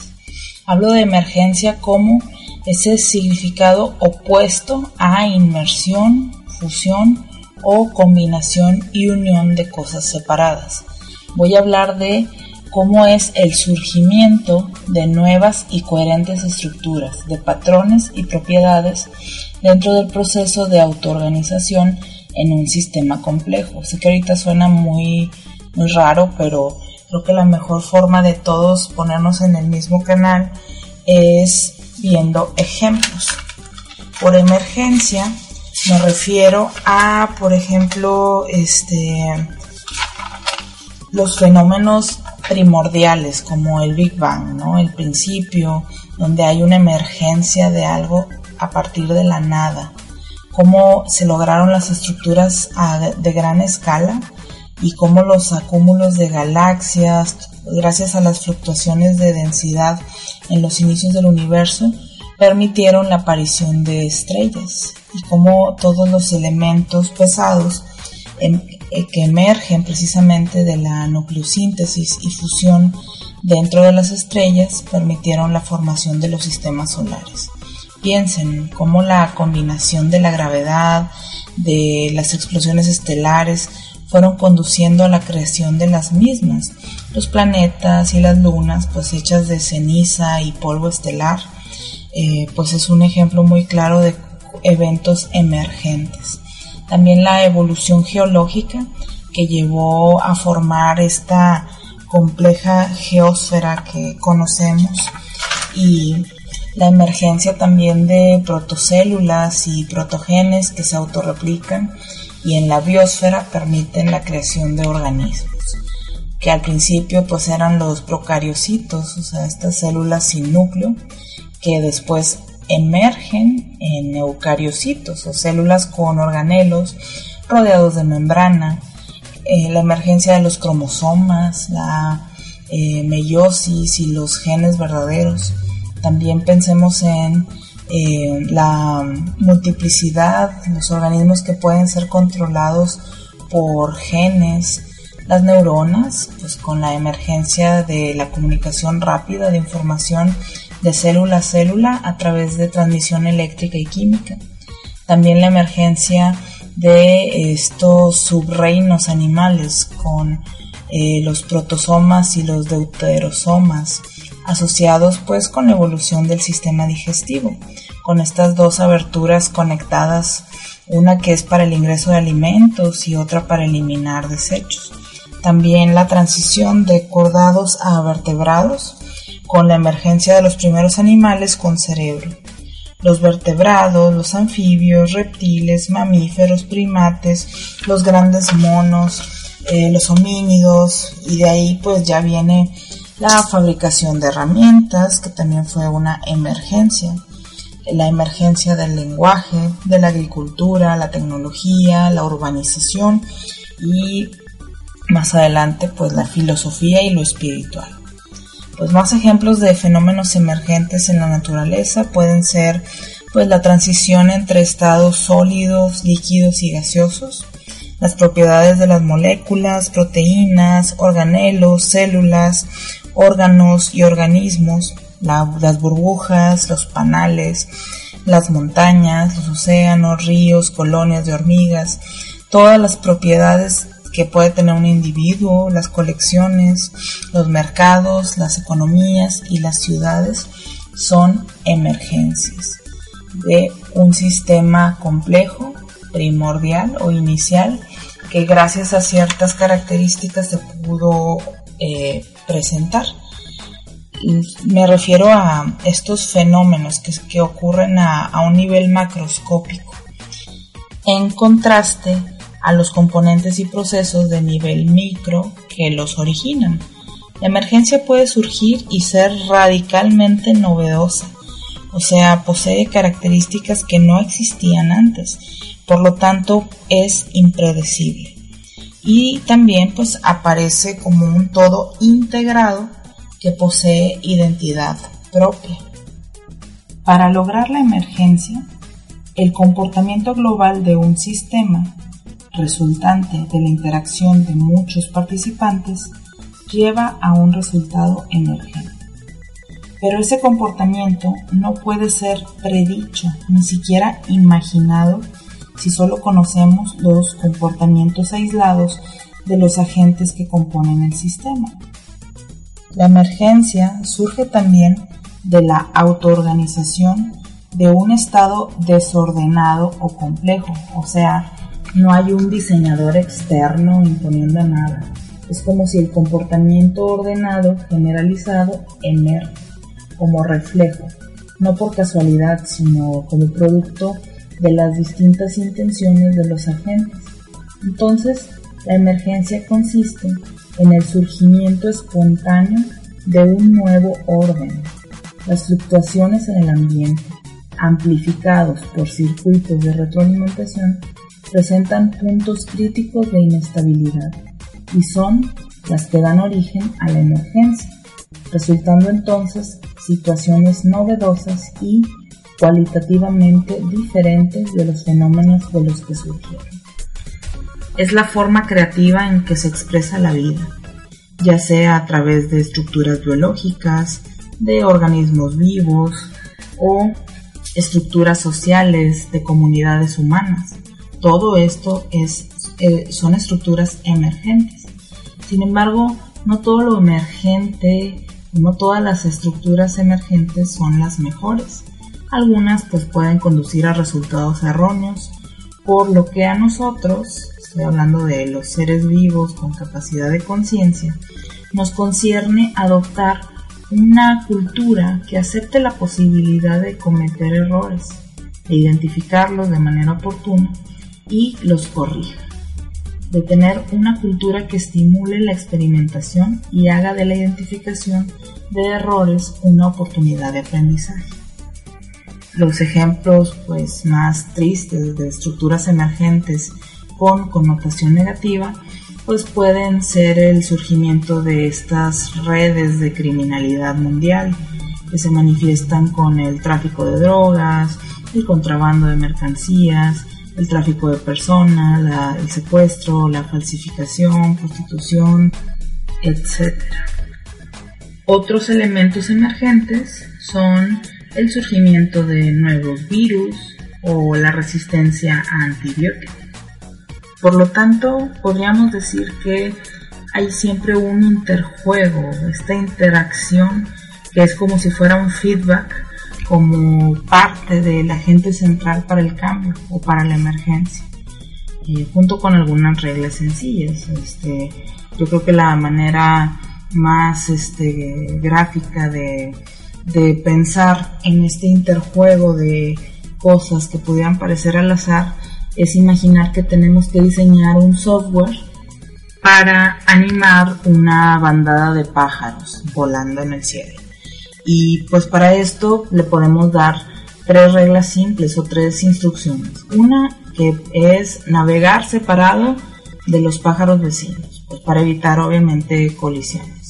[0.66, 2.20] Hablo de emergencia como
[2.66, 7.26] ese significado opuesto a inmersión, fusión
[7.62, 10.86] o combinación y unión de cosas separadas.
[11.36, 12.28] Voy a hablar de
[12.74, 19.10] cómo es el surgimiento de nuevas y coherentes estructuras, de patrones y propiedades
[19.62, 22.00] dentro del proceso de autoorganización
[22.36, 23.84] en un sistema complejo.
[23.84, 25.30] Sé que ahorita suena muy,
[25.76, 30.52] muy raro, pero creo que la mejor forma de todos ponernos en el mismo canal
[31.06, 31.73] es
[32.04, 33.30] viendo ejemplos.
[34.20, 35.32] Por emergencia
[35.90, 39.50] me refiero a, por ejemplo, este,
[41.12, 44.78] los fenómenos primordiales como el Big Bang, ¿no?
[44.78, 45.84] El principio,
[46.18, 48.28] donde hay una emergencia de algo
[48.60, 49.94] a partir de la nada.
[50.52, 52.70] Cómo se lograron las estructuras
[53.18, 54.20] de gran escala
[54.82, 60.00] y cómo los acúmulos de galaxias, gracias a las fluctuaciones de densidad
[60.54, 61.92] en los inicios del universo,
[62.38, 67.84] permitieron la aparición de estrellas y cómo todos los elementos pesados
[68.40, 68.60] eh,
[69.12, 72.94] que emergen precisamente de la nucleosíntesis y fusión
[73.42, 77.50] dentro de las estrellas permitieron la formación de los sistemas solares.
[78.02, 81.10] Piensen cómo la combinación de la gravedad,
[81.58, 83.70] de las explosiones estelares,
[84.14, 86.72] fueron conduciendo a la creación de las mismas.
[87.14, 91.40] Los planetas y las lunas, pues hechas de ceniza y polvo estelar,
[92.14, 94.16] eh, pues es un ejemplo muy claro de
[94.62, 96.40] eventos emergentes
[96.94, 98.86] también la evolución geológica
[99.34, 101.68] que llevó a formar esta
[102.08, 104.92] compleja geósfera que conocemos
[105.74, 106.24] y
[106.76, 111.96] la emergencia también de protocélulas y protogenes que se autorreplican
[112.44, 115.54] y en la biosfera permiten la creación de organismos
[116.44, 120.94] que al principio pues eran los procariocitos, o sea, estas células sin núcleo
[121.62, 126.98] que después emergen en eucariocitos o células con organelos
[127.48, 128.82] rodeados de membrana,
[129.46, 132.30] eh, la emergencia de los cromosomas, la
[132.70, 135.54] eh, meiosis y los genes verdaderos.
[136.02, 137.48] También pensemos en
[137.96, 142.98] eh, la multiplicidad, los organismos que pueden ser controlados
[143.52, 144.82] por genes,
[145.28, 150.36] las neuronas, pues con la emergencia de la comunicación rápida de información
[150.82, 154.38] de célula a célula a través de transmisión eléctrica y química.
[155.06, 156.36] También la emergencia
[156.76, 160.44] de estos subreinos animales con
[160.90, 164.02] eh, los protosomas y los deuterosomas
[164.46, 167.56] asociados pues con la evolución del sistema digestivo,
[168.04, 170.46] con estas dos aberturas conectadas,
[170.88, 174.92] una que es para el ingreso de alimentos y otra para eliminar desechos.
[175.42, 178.98] También la transición de cordados a vertebrados,
[179.54, 182.32] con la emergencia de los primeros animales con cerebro.
[183.02, 189.22] Los vertebrados, los anfibios, reptiles, mamíferos, primates, los grandes monos,
[189.66, 192.74] eh, los homínidos y de ahí pues ya viene
[193.24, 197.16] la fabricación de herramientas que también fue una emergencia
[197.86, 203.22] la emergencia del lenguaje, de la agricultura, la tecnología, la urbanización
[203.80, 204.30] y
[205.08, 207.90] más adelante pues la filosofía y lo espiritual.
[208.78, 212.84] Pues más ejemplos de fenómenos emergentes en la naturaleza pueden ser
[213.32, 217.46] pues la transición entre estados sólidos, líquidos y gaseosos,
[218.02, 222.68] las propiedades de las moléculas, proteínas, organelos, células,
[223.14, 227.68] órganos y organismos, las burbujas, los panales,
[228.26, 232.00] las montañas, los océanos, ríos, colonias de hormigas,
[232.50, 236.92] todas las propiedades que puede tener un individuo, las colecciones,
[237.34, 240.48] los mercados, las economías y las ciudades
[240.96, 242.78] son emergencias
[243.34, 245.74] de un sistema complejo,
[246.12, 247.80] primordial o inicial
[248.30, 251.38] que gracias a ciertas características se pudo
[251.80, 253.06] eh, presentar.
[254.64, 259.94] Me refiero a estos fenómenos que, ocurren a, un nivel macroscópico.
[261.06, 262.16] En contraste,
[262.62, 266.80] a los componentes y procesos de nivel micro que los originan.
[267.42, 271.28] La emergencia puede surgir y ser radicalmente novedosa,
[271.92, 275.38] o sea, posee características que no existían antes,
[275.86, 278.33] por lo tanto es impredecible.
[279.04, 282.90] Y también pues aparece como un todo integrado
[283.40, 284.98] que posee identidad
[285.32, 285.78] propia.
[287.04, 288.66] Para lograr la emergencia,
[289.36, 291.84] el comportamiento global de un sistema
[292.54, 296.12] resultante de la interacción de muchos participantes
[296.72, 298.92] lleva a un resultado emergente.
[300.00, 305.22] Pero ese comportamiento no puede ser predicho, ni siquiera imaginado,
[305.78, 309.00] si solo conocemos los comportamientos aislados
[309.46, 311.68] de los agentes que componen el sistema.
[312.96, 314.96] La emergencia surge también
[315.44, 317.34] de la autoorganización
[317.76, 321.52] de un estado desordenado o complejo, o sea,
[321.96, 325.02] no hay un diseñador externo imponiendo nada.
[325.50, 329.54] Es como si el comportamiento ordenado, generalizado, emerge
[330.18, 331.08] como reflejo,
[331.60, 334.16] no por casualidad, sino como producto
[334.64, 337.20] de las distintas intenciones de los agentes.
[337.84, 338.48] Entonces,
[338.86, 340.30] la emergencia consiste
[340.80, 342.80] en el surgimiento espontáneo
[343.26, 344.82] de un nuevo orden.
[345.48, 347.24] Las fluctuaciones en el ambiente,
[347.78, 351.00] amplificados por circuitos de retroalimentación,
[351.52, 354.32] presentan puntos críticos de inestabilidad
[354.94, 355.52] y son
[355.90, 357.90] las que dan origen a la emergencia,
[358.52, 362.02] resultando entonces situaciones novedosas y
[362.64, 366.66] cualitativamente diferentes de los fenómenos de los que surgieron.
[367.98, 370.66] Es la forma creativa en que se expresa la vida,
[371.44, 374.22] ya sea a través de estructuras biológicas,
[374.60, 376.14] de organismos vivos
[376.80, 377.12] o
[377.76, 380.76] estructuras sociales de comunidades humanas.
[381.20, 382.48] Todo esto es,
[382.80, 384.86] eh, son estructuras emergentes.
[385.50, 391.84] Sin embargo, no todo lo emergente, no todas las estructuras emergentes son las mejores.
[392.34, 395.30] Algunas pues pueden conducir a resultados erróneos,
[395.86, 401.16] por lo que a nosotros, estoy hablando de los seres vivos con capacidad de conciencia,
[401.74, 403.42] nos concierne adoptar
[403.92, 408.10] una cultura que acepte la posibilidad de cometer errores,
[408.68, 410.74] de identificarlos de manera oportuna
[411.30, 412.42] y los corrija.
[413.30, 418.32] De tener una cultura que estimule la experimentación y haga de la identificación
[418.72, 421.43] de errores una oportunidad de aprendizaje.
[422.56, 426.72] Los ejemplos pues, más tristes de estructuras emergentes
[427.18, 428.74] con connotación negativa
[429.26, 434.56] pues pueden ser el surgimiento de estas redes de criminalidad mundial
[435.10, 438.00] que se manifiestan con el tráfico de drogas,
[438.34, 440.26] el contrabando de mercancías,
[440.58, 445.52] el tráfico de personas, el secuestro, la falsificación, prostitución,
[446.22, 446.82] etc.
[448.26, 451.02] Otros elementos emergentes son
[451.36, 453.56] el surgimiento de nuevos virus
[454.02, 456.36] o la resistencia a antibióticos.
[457.42, 459.74] Por lo tanto, podríamos decir que
[460.34, 463.88] hay siempre un interjuego, esta interacción
[464.32, 465.94] que es como si fuera un feedback,
[466.48, 471.06] como parte del agente central para el cambio o para la emergencia,
[471.88, 474.10] eh, junto con algunas reglas sencillas.
[474.10, 474.70] Este,
[475.18, 476.60] yo creo que la manera
[476.94, 479.52] más este, gráfica de,
[480.06, 482.96] de pensar en este interjuego de
[483.38, 485.36] cosas que pudieran parecer al azar
[485.76, 488.56] es imaginar que tenemos que diseñar un software
[489.42, 494.00] para animar una bandada de pájaros volando en el cielo.
[494.66, 496.96] Y pues para esto le podemos dar
[497.46, 499.84] tres reglas simples o tres instrucciones.
[499.94, 502.76] Una que es navegar separado
[503.28, 506.83] de los pájaros vecinos, pues para evitar obviamente colisiones.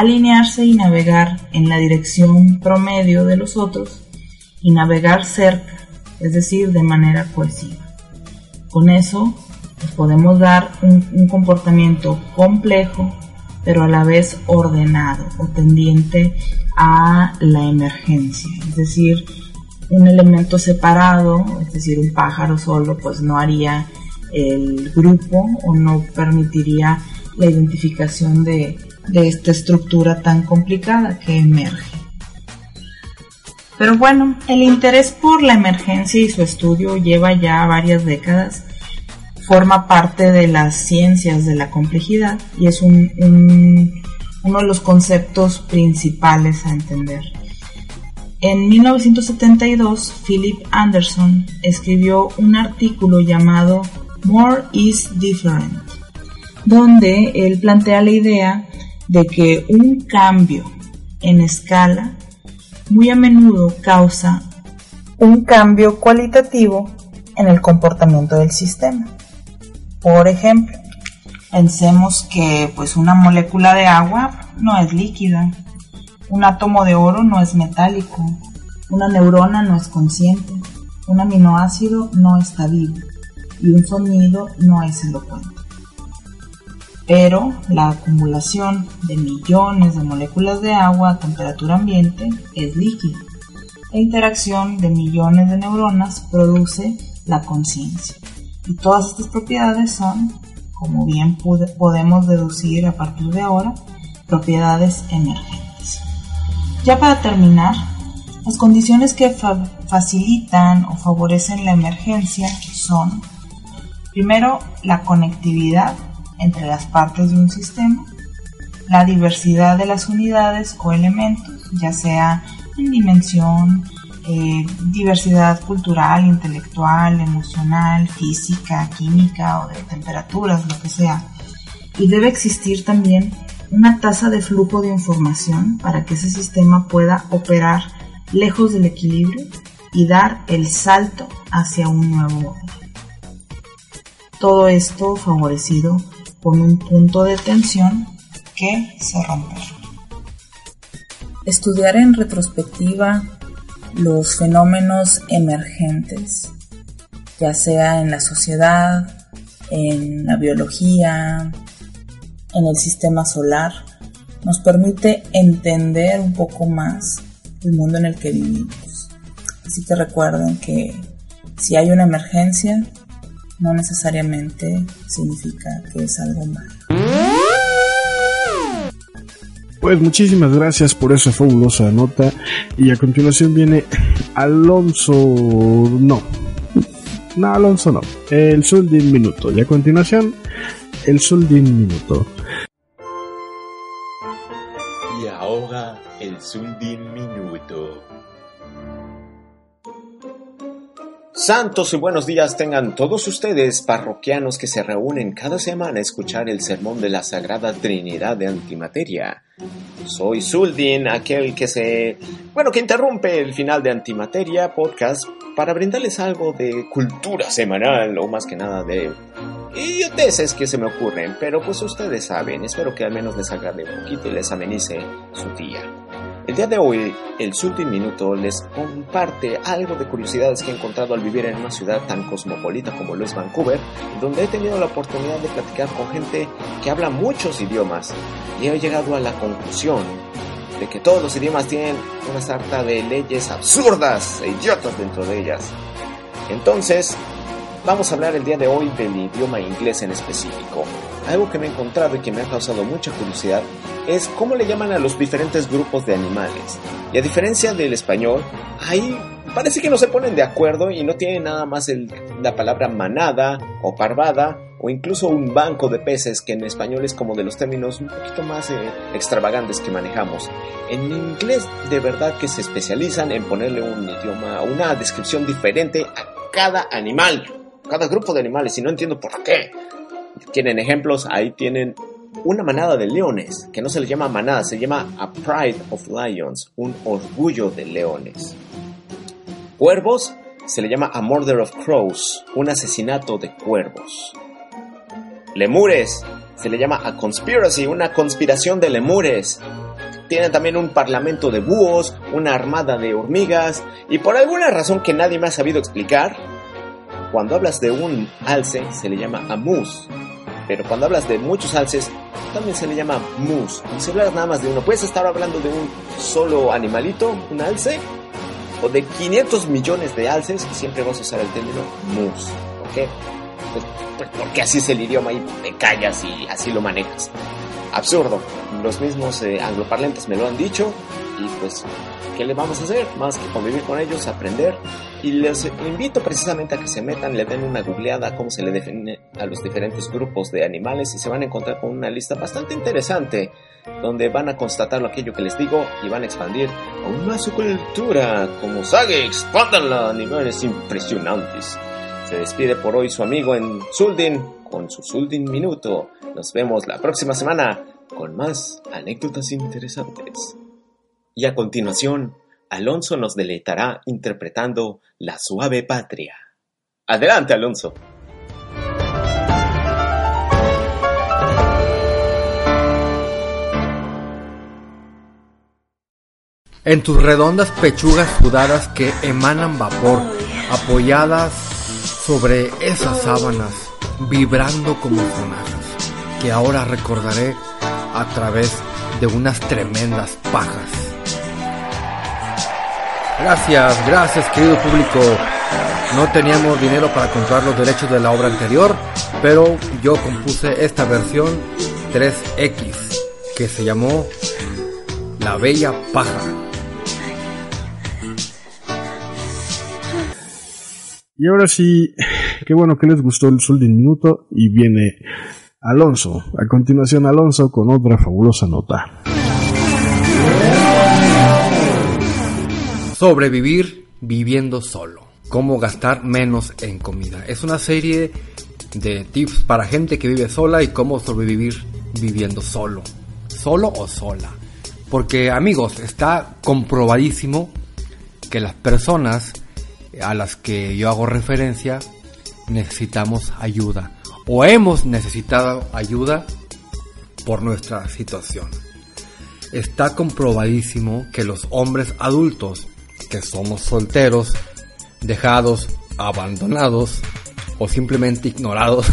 [0.00, 4.00] Alinearse y navegar en la dirección promedio de los otros
[4.62, 5.76] y navegar cerca,
[6.20, 7.86] es decir, de manera cohesiva.
[8.70, 9.34] Con eso
[9.78, 13.14] pues, podemos dar un, comportamiento complejo,
[13.62, 16.34] pero a la vez ordenado o tendiente
[16.78, 18.48] a la emergencia.
[18.70, 19.22] Es decir,
[19.90, 23.86] un elemento separado, es decir, un pájaro solo, pues no haría
[24.32, 27.02] el grupo o no permitiría
[27.36, 28.78] la identificación de,
[29.08, 31.90] de esta estructura tan complicada que emerge.
[33.78, 38.64] Pero bueno, el interés por la emergencia y su estudio lleva ya varias décadas,
[39.46, 43.10] forma parte de las ciencias de la complejidad y es un,
[44.42, 47.22] uno de los conceptos principales a entender.
[48.42, 53.82] En 1972, Philip Anderson escribió un artículo llamado
[54.24, 55.72] More is Different,
[56.64, 58.68] donde él plantea la idea
[59.10, 60.62] de que un cambio
[61.20, 62.12] en escala
[62.90, 64.40] muy a menudo causa
[65.18, 66.88] un cambio cualitativo
[67.34, 69.08] en el comportamiento del sistema.
[70.00, 70.78] Por ejemplo,
[71.50, 75.50] pensemos que pues una molécula de agua no es líquida,
[76.28, 78.24] un átomo de oro no es metálico,
[78.90, 80.52] una neurona no es consciente,
[81.08, 82.94] un aminoácido no está vivo
[83.60, 85.59] y un sonido no es elocuente.
[87.10, 93.18] Pero la acumulación de millones de moléculas de agua a temperatura ambiente es líquida.
[93.92, 96.96] La interacción de millones de neuronas produce
[97.26, 98.14] la conciencia.
[98.64, 100.34] Y todas estas propiedades son,
[100.72, 103.74] como bien podemos deducir a partir de ahora,
[104.28, 106.00] propiedades emergentes.
[106.84, 107.74] Ya para terminar,
[108.46, 109.34] las condiciones que
[109.88, 113.20] facilitan o favorecen la emergencia son,
[114.12, 115.96] primero, la conectividad
[116.40, 118.04] entre las partes de un sistema,
[118.88, 122.42] la diversidad de las unidades o elementos, ya sea
[122.76, 123.84] en dimensión,
[124.26, 131.24] eh, diversidad cultural, intelectual, emocional, física, química o de temperaturas, lo que sea.
[131.98, 133.30] y debe existir también
[133.70, 137.82] una tasa de flujo de información para que ese sistema pueda operar
[138.32, 139.46] lejos del equilibrio
[139.92, 142.92] y dar el salto hacia un nuevo orden.
[144.38, 145.98] Todo esto favorecido
[146.42, 148.06] con un punto de tensión
[148.54, 149.60] que se rompe.
[151.46, 153.22] Estudiar en retrospectiva
[153.94, 156.50] los fenómenos emergentes,
[157.38, 159.28] ya sea en la sociedad,
[159.70, 161.50] en la biología,
[162.54, 163.72] en el sistema solar,
[164.44, 167.22] nos permite entender un poco más
[167.62, 169.08] el mundo en el que vivimos.
[169.66, 170.94] Así que recuerden que
[171.58, 172.82] si hay una emergencia,
[173.60, 176.70] no necesariamente significa que es algo malo.
[179.80, 182.30] Pues muchísimas gracias por esa fabulosa nota.
[182.76, 183.84] Y a continuación viene
[184.34, 185.14] Alonso.
[185.14, 186.22] No.
[187.36, 188.00] No, Alonso no.
[188.30, 189.50] El sol de un minuto.
[189.50, 190.34] Y a continuación,
[191.06, 192.26] el sol de un minuto.
[195.22, 198.19] Y ahora, el sol de un minuto.
[201.40, 206.50] Santos y buenos días tengan todos ustedes, parroquianos que se reúnen cada semana a escuchar
[206.50, 209.42] el sermón de la Sagrada Trinidad de Antimateria.
[210.04, 212.18] Soy Zuldin, aquel que se...
[212.52, 215.24] bueno, que interrumpe el final de Antimateria podcast
[215.56, 219.10] para brindarles algo de cultura semanal o más que nada de
[219.74, 223.84] idioteces que se me ocurren, pero pues ustedes saben, espero que al menos les agrade
[223.84, 225.00] un poquito y les amenice
[225.32, 225.80] su día.
[226.46, 231.14] El día de hoy, el Sultin Minuto les comparte algo de curiosidades que he encontrado
[231.14, 233.78] al vivir en una ciudad tan cosmopolita como lo es Vancouver,
[234.20, 236.48] donde he tenido la oportunidad de platicar con gente
[236.82, 238.12] que habla muchos idiomas
[238.60, 240.02] y he llegado a la conclusión
[240.80, 241.96] de que todos los idiomas tienen
[242.28, 245.70] una sarta de leyes absurdas e idiotas dentro de ellas.
[246.48, 247.16] Entonces,
[247.84, 250.84] Vamos a hablar el día de hoy del idioma inglés en específico.
[251.28, 253.62] Algo que me he encontrado y que me ha causado mucha curiosidad
[254.08, 256.78] es cómo le llaman a los diferentes grupos de animales.
[257.12, 258.42] Y a diferencia del español,
[258.80, 259.16] ahí
[259.54, 261.90] parece que no se ponen de acuerdo y no tienen nada más
[262.42, 267.12] la palabra manada o parvada o incluso un banco de peces que en español es
[267.12, 268.76] como de los términos un poquito más eh,
[269.14, 270.50] extravagantes que manejamos.
[270.88, 276.50] En inglés de verdad que se especializan en ponerle un idioma, una descripción diferente a
[276.50, 277.44] cada animal
[277.90, 279.72] cada grupo de animales y no entiendo por qué.
[280.52, 281.94] Tienen ejemplos, ahí tienen
[282.44, 286.08] una manada de leones, que no se le llama manada, se llama a pride of
[286.08, 288.56] lions, un orgullo de leones.
[289.78, 290.34] Cuervos
[290.66, 294.32] se le llama a murder of crows, un asesinato de cuervos.
[295.54, 296.24] Lemures
[296.54, 299.60] se le llama a conspiracy, una conspiración de lemures.
[300.28, 305.14] Tienen también un parlamento de búhos, una armada de hormigas, y por alguna razón que
[305.14, 306.36] nadie me ha sabido explicar,
[307.32, 310.08] cuando hablas de un alce se le llama amus,
[310.66, 312.10] pero cuando hablas de muchos alces
[312.52, 313.82] también se le llama mus.
[313.98, 317.98] Si hablas nada más de uno, puedes estar hablando de un solo animalito, un alce,
[318.82, 321.82] o de 500 millones de alces y siempre vas a usar el término
[322.14, 322.48] mus.
[322.82, 323.08] ¿Por qué?
[323.72, 323.84] Pues,
[324.18, 327.30] pues, porque así es el idioma y te callas y así lo manejas.
[327.92, 328.40] Absurdo.
[328.82, 330.92] Los mismos eh, angloparlantes me lo han dicho
[331.40, 331.84] y pues,
[332.36, 333.06] ¿qué le vamos a hacer?
[333.18, 334.74] Más que convivir con ellos, aprender
[335.22, 338.62] y les invito precisamente a que se metan, le den una googleada a cómo se
[338.62, 342.10] le define a los diferentes grupos de animales y se van a encontrar con una
[342.10, 343.50] lista bastante interesante
[344.02, 346.68] donde van a constatar aquello que les digo y van a expandir
[347.04, 351.78] aún más su cultura como Sage, expándanla a niveles impresionantes.
[352.28, 356.10] Se despide por hoy su amigo en Suldin con su Suldin Minuto.
[356.34, 360.56] Nos vemos la próxima semana con más anécdotas interesantes.
[361.40, 362.36] Y a continuación,
[362.68, 366.34] Alonso nos deleitará interpretando La suave patria.
[367.06, 367.94] Adelante, Alonso.
[376.84, 380.20] En tus redondas pechugas sudadas que emanan vapor,
[380.70, 383.88] apoyadas sobre esas sábanas,
[384.28, 387.54] vibrando como sonajas, que ahora recordaré
[388.12, 388.76] a través
[389.22, 391.09] de unas tremendas pajas.
[393.42, 395.18] Gracias, gracias querido público.
[396.14, 398.94] No teníamos dinero para comprar los derechos de la obra anterior,
[399.40, 401.48] pero yo compuse esta versión
[402.12, 403.18] 3X
[403.56, 404.26] que se llamó
[405.38, 406.40] La Bella Paja.
[411.38, 412.14] Y ahora sí,
[412.66, 415.16] qué bueno que les gustó el sol de un minuto y viene
[415.80, 416.44] Alonso.
[416.58, 419.22] A continuación Alonso con otra fabulosa nota.
[423.20, 425.26] Sobrevivir viviendo solo.
[425.50, 427.44] Cómo gastar menos en comida.
[427.46, 428.32] Es una serie
[428.94, 431.84] de tips para gente que vive sola y cómo sobrevivir
[432.18, 433.02] viviendo solo,
[433.46, 434.48] solo o sola.
[435.10, 437.70] Porque amigos, está comprobadísimo
[438.48, 439.52] que las personas
[440.22, 441.98] a las que yo hago referencia
[442.68, 446.46] necesitamos ayuda o hemos necesitado ayuda
[447.44, 448.70] por nuestra situación.
[449.72, 452.88] Está comprobadísimo que los hombres adultos
[453.30, 454.52] que somos solteros,
[455.22, 457.20] dejados, abandonados
[457.78, 459.06] o simplemente ignorados,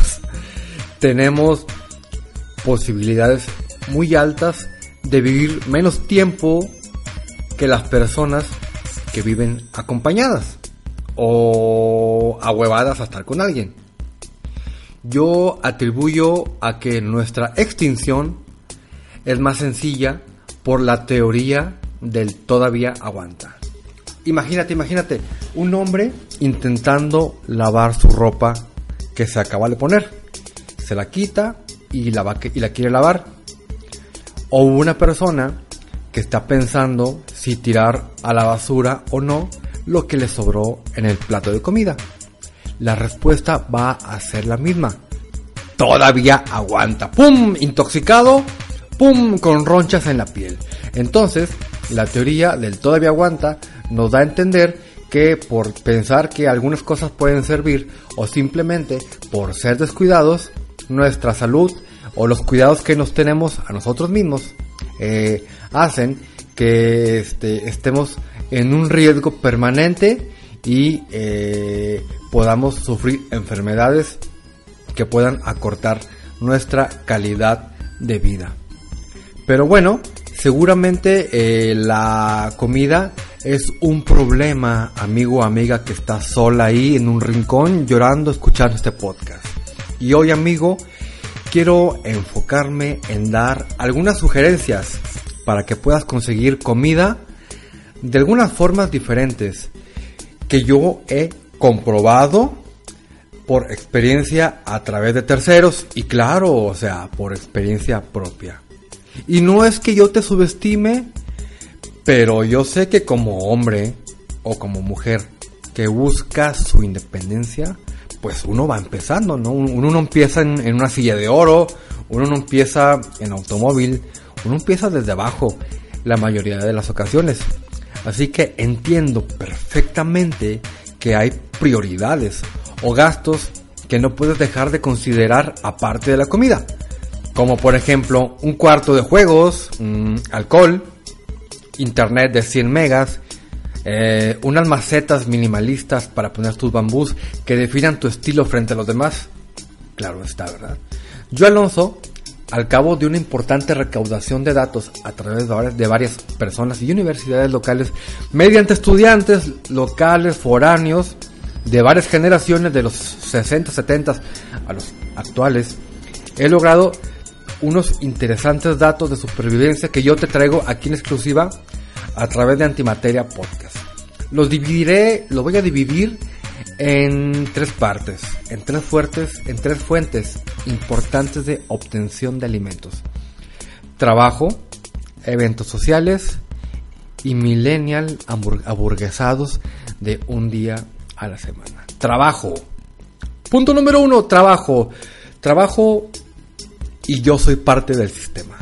[0.99, 1.65] tenemos
[2.65, 3.45] posibilidades
[3.89, 4.67] muy altas
[5.03, 6.67] de vivir menos tiempo
[7.57, 8.45] que las personas
[9.13, 10.57] que viven acompañadas
[11.15, 13.73] o ahuevadas a estar con alguien.
[15.03, 18.37] Yo atribuyo a que nuestra extinción
[19.25, 20.21] es más sencilla
[20.63, 23.57] por la teoría del todavía aguanta.
[24.27, 25.21] Imagínate, imagínate,
[25.55, 26.11] un hombre
[26.41, 28.53] intentando lavar su ropa
[29.15, 30.09] que se acaba de poner.
[30.77, 31.57] Se la quita
[31.91, 33.23] y la, y la quiere lavar.
[34.49, 35.61] O una persona
[36.11, 39.49] que está pensando si tirar a la basura o no
[39.85, 41.95] lo que le sobró en el plato de comida.
[42.79, 44.93] La respuesta va a ser la misma.
[45.75, 47.09] Todavía aguanta.
[47.09, 47.55] ¡Pum!
[47.59, 48.43] Intoxicado.
[48.97, 49.37] ¡Pum!
[49.37, 50.57] Con ronchas en la piel.
[50.93, 51.49] Entonces,
[51.89, 53.57] la teoría del todavía aguanta
[53.89, 54.79] nos da a entender
[55.09, 58.99] que por pensar que algunas cosas pueden servir o simplemente
[59.31, 60.51] por ser descuidados,
[60.89, 61.71] nuestra salud
[62.15, 64.53] o los cuidados que nos tenemos a nosotros mismos
[64.99, 66.19] eh, hacen
[66.55, 68.17] que este, estemos
[68.51, 70.31] en un riesgo permanente
[70.65, 74.17] y eh, podamos sufrir enfermedades
[74.95, 75.99] que puedan acortar
[76.41, 78.53] nuestra calidad de vida.
[79.45, 80.01] Pero bueno,
[80.37, 83.13] seguramente eh, la comida
[83.43, 88.75] es un problema, amigo o amiga que está sola ahí en un rincón llorando escuchando
[88.75, 89.45] este podcast.
[89.99, 90.77] Y hoy, amigo,
[91.51, 94.99] quiero enfocarme en dar algunas sugerencias
[95.45, 97.17] para que puedas conseguir comida
[98.01, 99.69] de algunas formas diferentes
[100.47, 102.53] que yo he comprobado
[103.47, 108.61] por experiencia a través de terceros y claro, o sea, por experiencia propia.
[109.27, 111.05] Y no es que yo te subestime
[112.07, 113.93] pero yo sé que como hombre
[114.43, 115.27] o como mujer
[115.73, 117.77] que busca su independencia,
[118.21, 119.51] pues uno va empezando, ¿no?
[119.51, 121.67] Uno no empieza en, una silla de oro,
[122.07, 124.01] uno no empieza en automóvil,
[124.45, 125.57] uno empieza desde abajo
[126.05, 127.39] la mayoría de las ocasiones.
[128.05, 130.61] Así que entiendo perfectamente
[130.99, 132.39] que hay prioridades
[132.83, 133.49] o gastos
[133.89, 136.65] que no puedes dejar de considerar aparte de la comida.
[137.37, 139.69] Como por ejemplo un cuarto de juegos,
[140.31, 140.83] alcohol,
[141.77, 143.19] internet de 100 megas,
[143.85, 147.15] eh, unas macetas minimalistas para poner tus bambús
[147.45, 149.27] que definan tu estilo frente a los demás.
[149.93, 150.79] Claro está, ¿verdad?
[151.29, 151.99] Yo, Alonso,
[152.49, 157.51] al cabo de una importante recaudación de datos a través de varias personas y universidades
[157.51, 157.93] locales,
[158.31, 161.15] mediante estudiantes locales, foráneos,
[161.65, 164.15] de varias generaciones, de los 60, 70
[164.67, 165.75] a los actuales,
[166.35, 166.93] he logrado
[167.61, 171.49] unos interesantes datos de supervivencia que yo te traigo aquí en exclusiva
[172.15, 173.75] a través de Antimateria Podcast.
[174.31, 176.17] Los dividiré, lo voy a dividir
[176.77, 183.01] en tres partes, en tres fuertes, en tres fuentes importantes de obtención de alimentos.
[183.97, 184.47] Trabajo,
[185.25, 186.37] eventos sociales
[187.23, 189.59] y millennial aburguesados
[189.99, 190.75] de un día
[191.15, 191.85] a la semana.
[191.97, 192.53] Trabajo.
[193.49, 194.89] Punto número uno, trabajo.
[195.39, 196.09] Trabajo
[197.07, 198.55] y yo soy parte del sistema.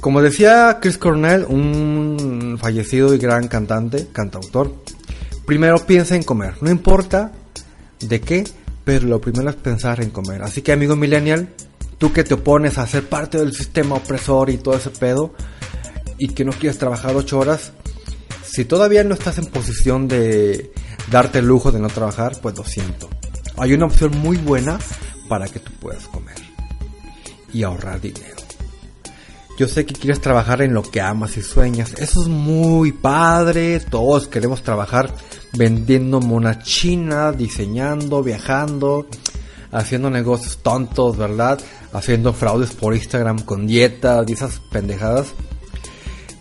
[0.00, 4.74] Como decía Chris Cornell, un fallecido y gran cantante, cantautor,
[5.44, 7.32] primero piensa en comer, no importa
[8.00, 8.44] de qué,
[8.84, 10.42] pero lo primero es pensar en comer.
[10.42, 11.48] Así que amigo millennial,
[11.98, 15.34] tú que te opones a ser parte del sistema opresor y todo ese pedo,
[16.18, 17.72] y que no quieres trabajar ocho horas,
[18.44, 20.70] si todavía no estás en posición de
[21.10, 23.08] darte el lujo de no trabajar, pues lo siento.
[23.56, 24.78] Hay una opción muy buena
[25.28, 26.43] para que tú puedas comer
[27.54, 28.36] y ahorrar dinero.
[29.56, 31.94] Yo sé que quieres trabajar en lo que amas y sueñas.
[31.98, 33.78] Eso es muy padre.
[33.78, 35.14] Todos queremos trabajar
[35.56, 39.06] vendiendo mona china, diseñando, viajando,
[39.70, 41.60] haciendo negocios tontos, ¿verdad?
[41.92, 45.28] Haciendo fraudes por Instagram con dietas y esas pendejadas.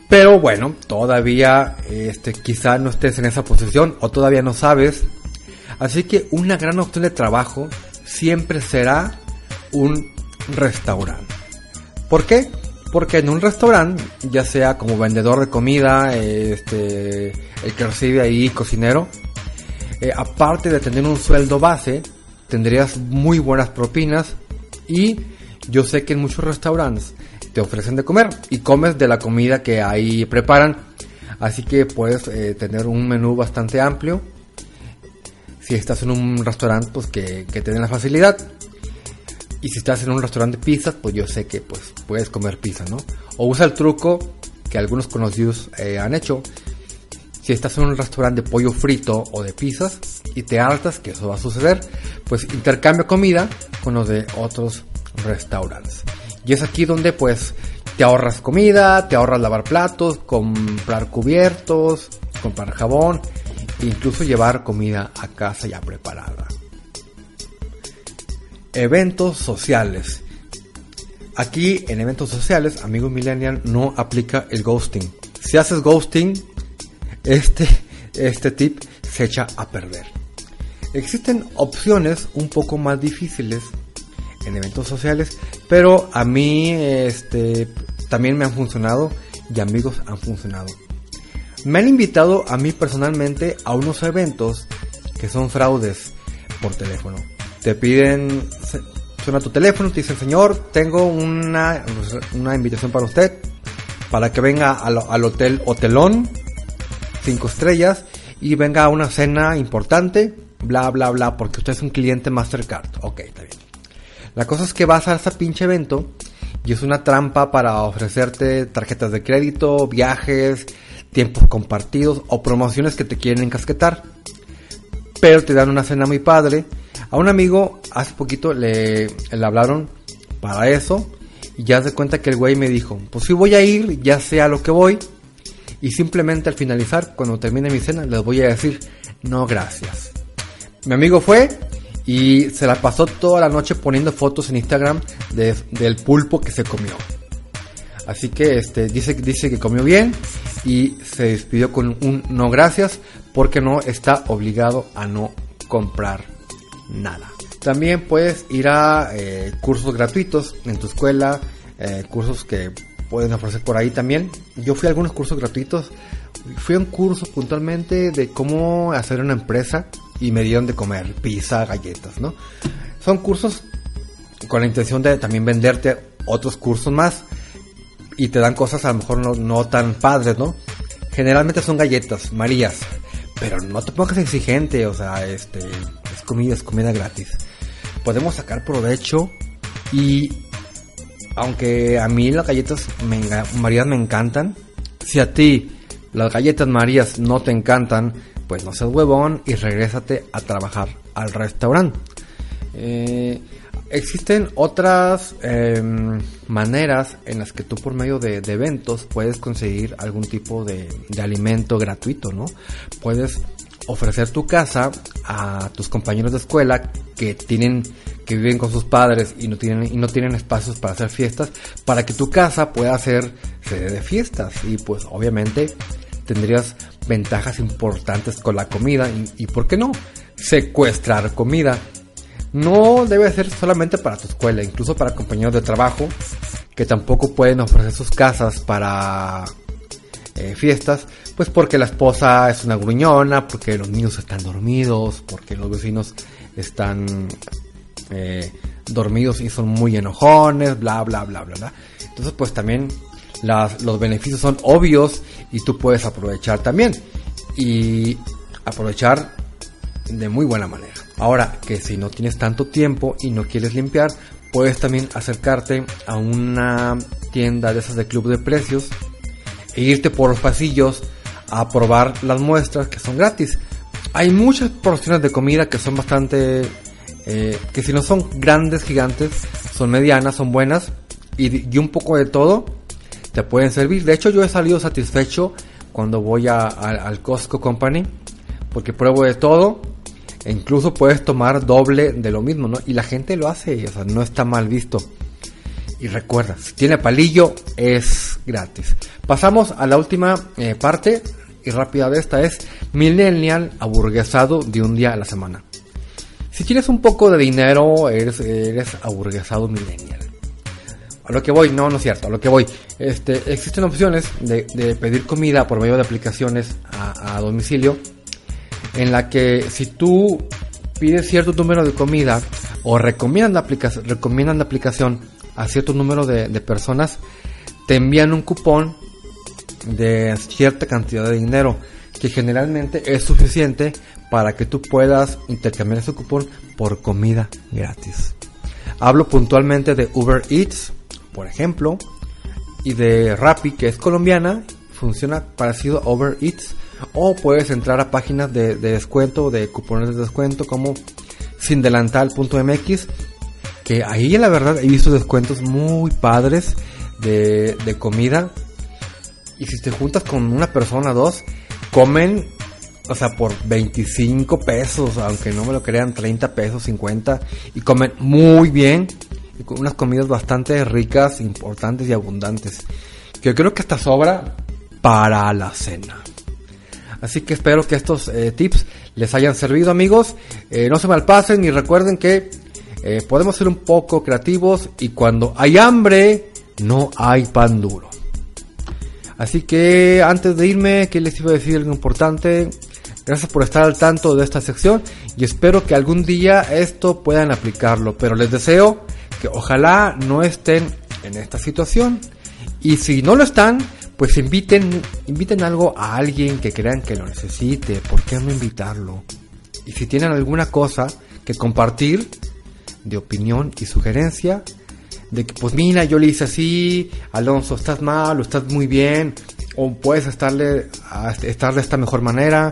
[0.10, 5.04] Pero bueno, todavía este, quizá no estés en esa posición o todavía no sabes.
[5.78, 7.68] Así que una gran opción de trabajo
[8.06, 9.20] siempre será
[9.72, 10.14] un
[10.56, 11.34] restaurante.
[12.10, 12.50] ¿Por qué?
[12.92, 17.30] Porque en un restaurante, ya sea como vendedor de comida, este,
[17.64, 19.08] el que recibe ahí cocinero,
[20.00, 22.04] eh, aparte de tener un sueldo base,
[22.48, 24.36] tendrías muy buenas propinas
[24.88, 25.20] y
[25.70, 27.16] yo sé que en muchos restaurantes
[27.54, 30.76] te ofrecen de comer y comes de la comida que ahí preparan.
[31.40, 34.22] Así que puedes eh, tener un menú bastante amplio.
[35.62, 38.38] Si estás en un restaurante, pues que, que te den la facilidad.
[39.64, 42.60] Y si estás en un restaurante de pizzas, pues yo sé que pues puedes comer
[42.60, 42.98] pizza, ¿no?
[43.38, 44.20] O usa el truco
[44.70, 46.44] que algunos conocidos eh, han hecho.
[47.42, 51.12] Si estás en un restaurante de pollo frito o de pizzas y te hartas, que
[51.12, 51.80] eso va a suceder,
[52.26, 53.48] pues intercambia comida
[53.82, 54.84] con los de otros
[55.24, 56.04] restaurantes.
[56.46, 57.54] Y es aquí donde pues
[57.98, 62.10] te ahorras comida, te ahorras lavar platos, comprar cubiertos,
[62.42, 63.22] comprar jabón,
[63.80, 66.48] e incluso llevar comida a casa ya preparada.
[68.74, 70.22] Eventos sociales.
[71.36, 75.14] Aquí en eventos sociales, amigos millennial, no aplica el ghosting.
[75.40, 76.34] Si haces ghosting,
[77.24, 77.68] este,
[78.16, 80.06] este tip se echa a perder.
[80.94, 83.62] Existen opciones un poco más difíciles
[84.46, 85.38] en eventos sociales,
[85.70, 87.68] pero a mí este,
[88.10, 89.12] también me han funcionado
[89.54, 90.68] y amigos han funcionado.
[91.66, 94.68] Me han invitado a mí personalmente a unos eventos
[95.20, 96.14] que son fraudes
[96.62, 97.33] por teléfono.
[97.64, 98.48] Te piden,
[99.24, 101.86] suena tu teléfono, te dicen, señor, tengo una,
[102.34, 103.40] una invitación para usted,
[104.12, 106.30] para que venga al, al hotel Hotelón,
[107.24, 108.04] 5 estrellas,
[108.42, 112.90] y venga a una cena importante, bla, bla, bla, porque usted es un cliente Mastercard.
[113.02, 113.54] Ok, está bien.
[114.36, 116.12] La cosa es que vas a ese pinche evento
[116.66, 120.66] y es una trampa para ofrecerte tarjetas de crédito, viajes,
[121.12, 124.04] tiempos compartidos o promociones que te quieren encasquetar.
[125.22, 126.66] Pero te dan una cena muy padre.
[127.14, 129.88] A un amigo hace poquito le, hablaron
[130.42, 131.08] para eso
[131.56, 134.20] y ya se cuenta que el güey me dijo, pues si voy a ir, ya
[134.20, 134.98] sé a lo que voy.
[135.80, 138.80] Y simplemente al finalizar, cuando termine mi cena, les voy a decir,
[139.22, 140.10] no gracias.
[140.86, 141.50] Mi amigo fue,
[142.08, 145.00] y se la pasó toda la noche poniendo fotos en Instagram
[145.36, 146.96] de, del pulpo que se comió.
[148.08, 150.16] Así que este dice, dice que comió bien
[150.66, 152.98] y se despidió con un no gracias
[153.36, 155.32] porque no está obligado a no
[155.68, 156.33] comprar
[156.90, 157.32] nada.
[157.60, 161.40] También puedes ir a eh, cursos gratuitos en tu escuela,
[161.80, 162.72] eh, cursos que
[163.10, 164.30] pueden ofrecer por ahí también.
[164.56, 165.92] Yo fui a algunos cursos gratuitos.
[166.58, 169.88] Fui a un curso puntualmente de cómo hacer una empresa
[170.20, 172.34] y me dieron de comer pizza, galletas, ¿no?
[173.04, 173.64] Son cursos
[174.48, 177.24] con la intención de también venderte otros cursos más
[178.18, 180.56] y te dan cosas a lo mejor no, no tan padres, ¿no?
[181.12, 182.80] Generalmente son galletas, marías,
[183.40, 185.60] pero no te pongas exigente, o sea, este,
[186.52, 187.38] es comida, gratis.
[188.04, 189.32] Podemos sacar provecho
[189.92, 190.30] y
[191.36, 192.88] aunque a mí las galletas
[193.56, 194.56] marías me encantan,
[195.06, 195.72] si a ti
[196.14, 198.14] las galletas marías no te encantan,
[198.48, 202.00] pues no seas huevón y regrésate a trabajar al restaurante.
[202.76, 203.42] Eh,
[203.90, 210.24] existen otras em, maneras en las que tú por medio de, eventos puedes conseguir algún
[210.24, 210.90] tipo de,
[211.22, 212.46] alimento gratuito, ¿no?
[213.02, 213.42] Puedes
[213.88, 214.92] ofrecer tu casa
[215.26, 217.84] a tus compañeros de escuela que tienen
[218.26, 221.52] que viven con sus padres y no tienen y no tienen espacios para hacer fiestas
[221.86, 225.74] para que tu casa pueda ser sede de fiestas y pues obviamente
[226.26, 226.76] tendrías
[227.08, 229.92] ventajas importantes con la comida y, ¿por qué no?
[230.36, 231.78] Secuestrar comida.
[232.54, 236.08] No debe ser solamente para tu escuela, incluso para compañeros de trabajo
[236.76, 239.46] que tampoco pueden ofrecer sus casas para
[240.36, 241.06] eh, fiestas,
[241.36, 246.16] pues porque la esposa es una gruñona, porque los niños están dormidos, porque los vecinos
[246.56, 247.28] están
[248.10, 248.52] eh,
[248.86, 251.74] dormidos y son muy enojones, bla, bla, bla, bla, bla.
[252.02, 252.88] Entonces, pues también
[253.44, 255.22] los beneficios son obvios
[255.52, 256.94] y tú puedes aprovechar también.
[257.56, 258.18] Y
[258.66, 259.36] aprovechar
[260.10, 260.94] de muy buena manera.
[261.18, 264.12] Ahora que si no tienes tanto tiempo y no quieres limpiar,
[264.52, 266.98] puedes también acercarte a una
[267.32, 268.90] tienda de esas de club de precios
[269.76, 271.04] e irte por los pasillos
[271.50, 273.60] a probar las muestras que son gratis.
[274.14, 276.64] Hay muchas porciones de comida que son bastante,
[277.26, 279.32] eh, que si no son grandes, gigantes,
[279.74, 280.92] son medianas, son buenas
[281.38, 282.66] y, y un poco de todo
[283.32, 284.04] te pueden servir.
[284.04, 285.54] De hecho, yo he salido satisfecho
[285.92, 288.04] cuando voy a, al Costco Company
[288.70, 289.82] porque pruebo de todo
[290.44, 292.78] e incluso puedes tomar doble de lo mismo, ¿no?
[292.86, 294.98] Y la gente lo hace, o sea, no está mal visto.
[296.00, 298.96] Y recuerda, si tiene palillo es gratis.
[299.26, 301.22] Pasamos a la última eh, parte
[301.64, 302.60] y rápida de esta es
[302.94, 305.64] millennial aburguesado de un día a la semana.
[306.52, 310.24] Si tienes un poco de dinero, eres, eres aburguesado millennial
[311.26, 312.66] a lo que voy, no, no es cierto, a lo que voy.
[313.00, 314.64] Este, existen opciones de,
[315.00, 317.98] pedir comida por medio de aplicaciones a, domicilio,
[318.96, 320.46] en la que si tú
[321.00, 322.42] pides cierto número de comida
[322.84, 325.20] o recomiendan la, aplicación, recomiendan la aplicación
[325.56, 327.20] a cierto número de, de personas,
[327.88, 328.96] te envían un cupón
[329.86, 331.78] de cierta cantidad de dinero
[332.20, 333.94] que generalmente es suficiente
[334.32, 338.34] para que tú puedas intercambiar ese cupón por comida gratis.
[339.00, 340.94] Hablo puntualmente de Uber Eats,
[341.34, 341.98] por ejemplo,
[342.84, 344.64] y de Rappi, que es colombiana,
[344.94, 346.76] funciona parecido a Uber Eats,
[347.14, 350.94] o puedes entrar a páginas de, descuento, de cupones de descuento como
[351.60, 353.08] sindelantal.mx,
[353.84, 356.76] que ahí la verdad he visto descuentos muy padres
[357.24, 358.52] de, comida.
[359.60, 361.44] Y si te juntas con una persona, dos,
[361.92, 362.48] comen
[363.10, 367.40] o sea, por 25 pesos, aunque no me lo crean, 30 pesos, 50,
[367.76, 369.08] y comen muy bien,
[369.60, 372.86] y con unas comidas bastante ricas, importantes y abundantes,
[373.42, 374.56] que yo creo que hasta sobra
[375.02, 376.24] para la cena.
[377.20, 380.36] Así que espero que estos eh, tips les hayan servido amigos,
[380.70, 382.50] eh, no se malpasen y recuerden que
[383.04, 386.52] eh, podemos ser un poco creativos y cuando hay hambre,
[386.82, 388.10] no hay pan duro.
[389.38, 392.70] Así que antes de irme, ¿qué les iba a decir algo importante?
[393.26, 395.02] Gracias por estar al tanto de esta sección
[395.38, 398.18] y espero que algún día esto puedan aplicarlo.
[398.18, 399.06] Pero les deseo
[399.42, 400.86] que ojalá no estén
[401.24, 402.20] en esta situación.
[402.82, 403.80] Y si no lo están,
[404.18, 407.96] pues inviten, inviten algo a alguien que crean que lo necesite.
[407.96, 409.24] ¿Por qué no invitarlo?
[409.86, 411.08] Y si tienen alguna cosa
[411.44, 412.30] que compartir
[413.04, 414.64] de opinión y sugerencia,
[415.34, 419.34] de que pues mira, yo le hice así, Alonso, estás mal o estás muy bien,
[419.76, 420.90] o puedes estarle,
[421.42, 422.70] estar de esta mejor manera,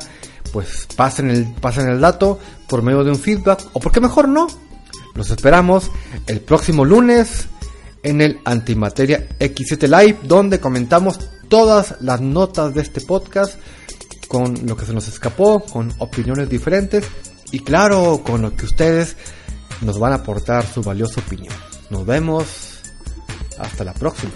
[0.53, 2.39] pues pasen el, pasen el dato
[2.70, 4.47] por medio de un feedback o porque mejor no.
[5.16, 5.91] Los esperamos
[6.28, 7.47] el próximo lunes
[8.03, 13.55] en el Antimateria X7 Live donde comentamos todas las notas de este podcast
[14.28, 17.05] con lo que se nos escapó, con opiniones diferentes
[17.51, 19.18] y claro, con lo que ustedes
[19.82, 21.70] nos van a aportar su valiosa opinión.
[21.91, 22.79] Nos vemos.
[23.59, 24.31] Hasta la próxima.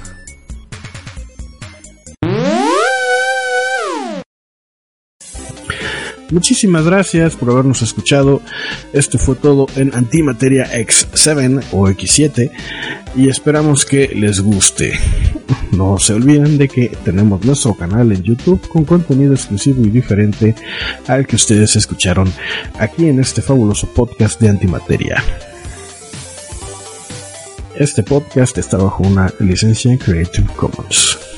[6.32, 8.42] Muchísimas gracias por habernos escuchado.
[8.92, 12.52] Esto fue todo en Antimateria X7 o X7
[13.16, 14.94] y esperamos que les guste.
[15.72, 20.56] No se olviden de que tenemos nuestro canal en YouTube con contenido exclusivo y diferente
[21.08, 22.32] al que ustedes escucharon
[22.80, 25.22] aquí en este fabuloso podcast de Antimateria.
[27.78, 31.35] Este podcast está bajo una licencia Creative Commons.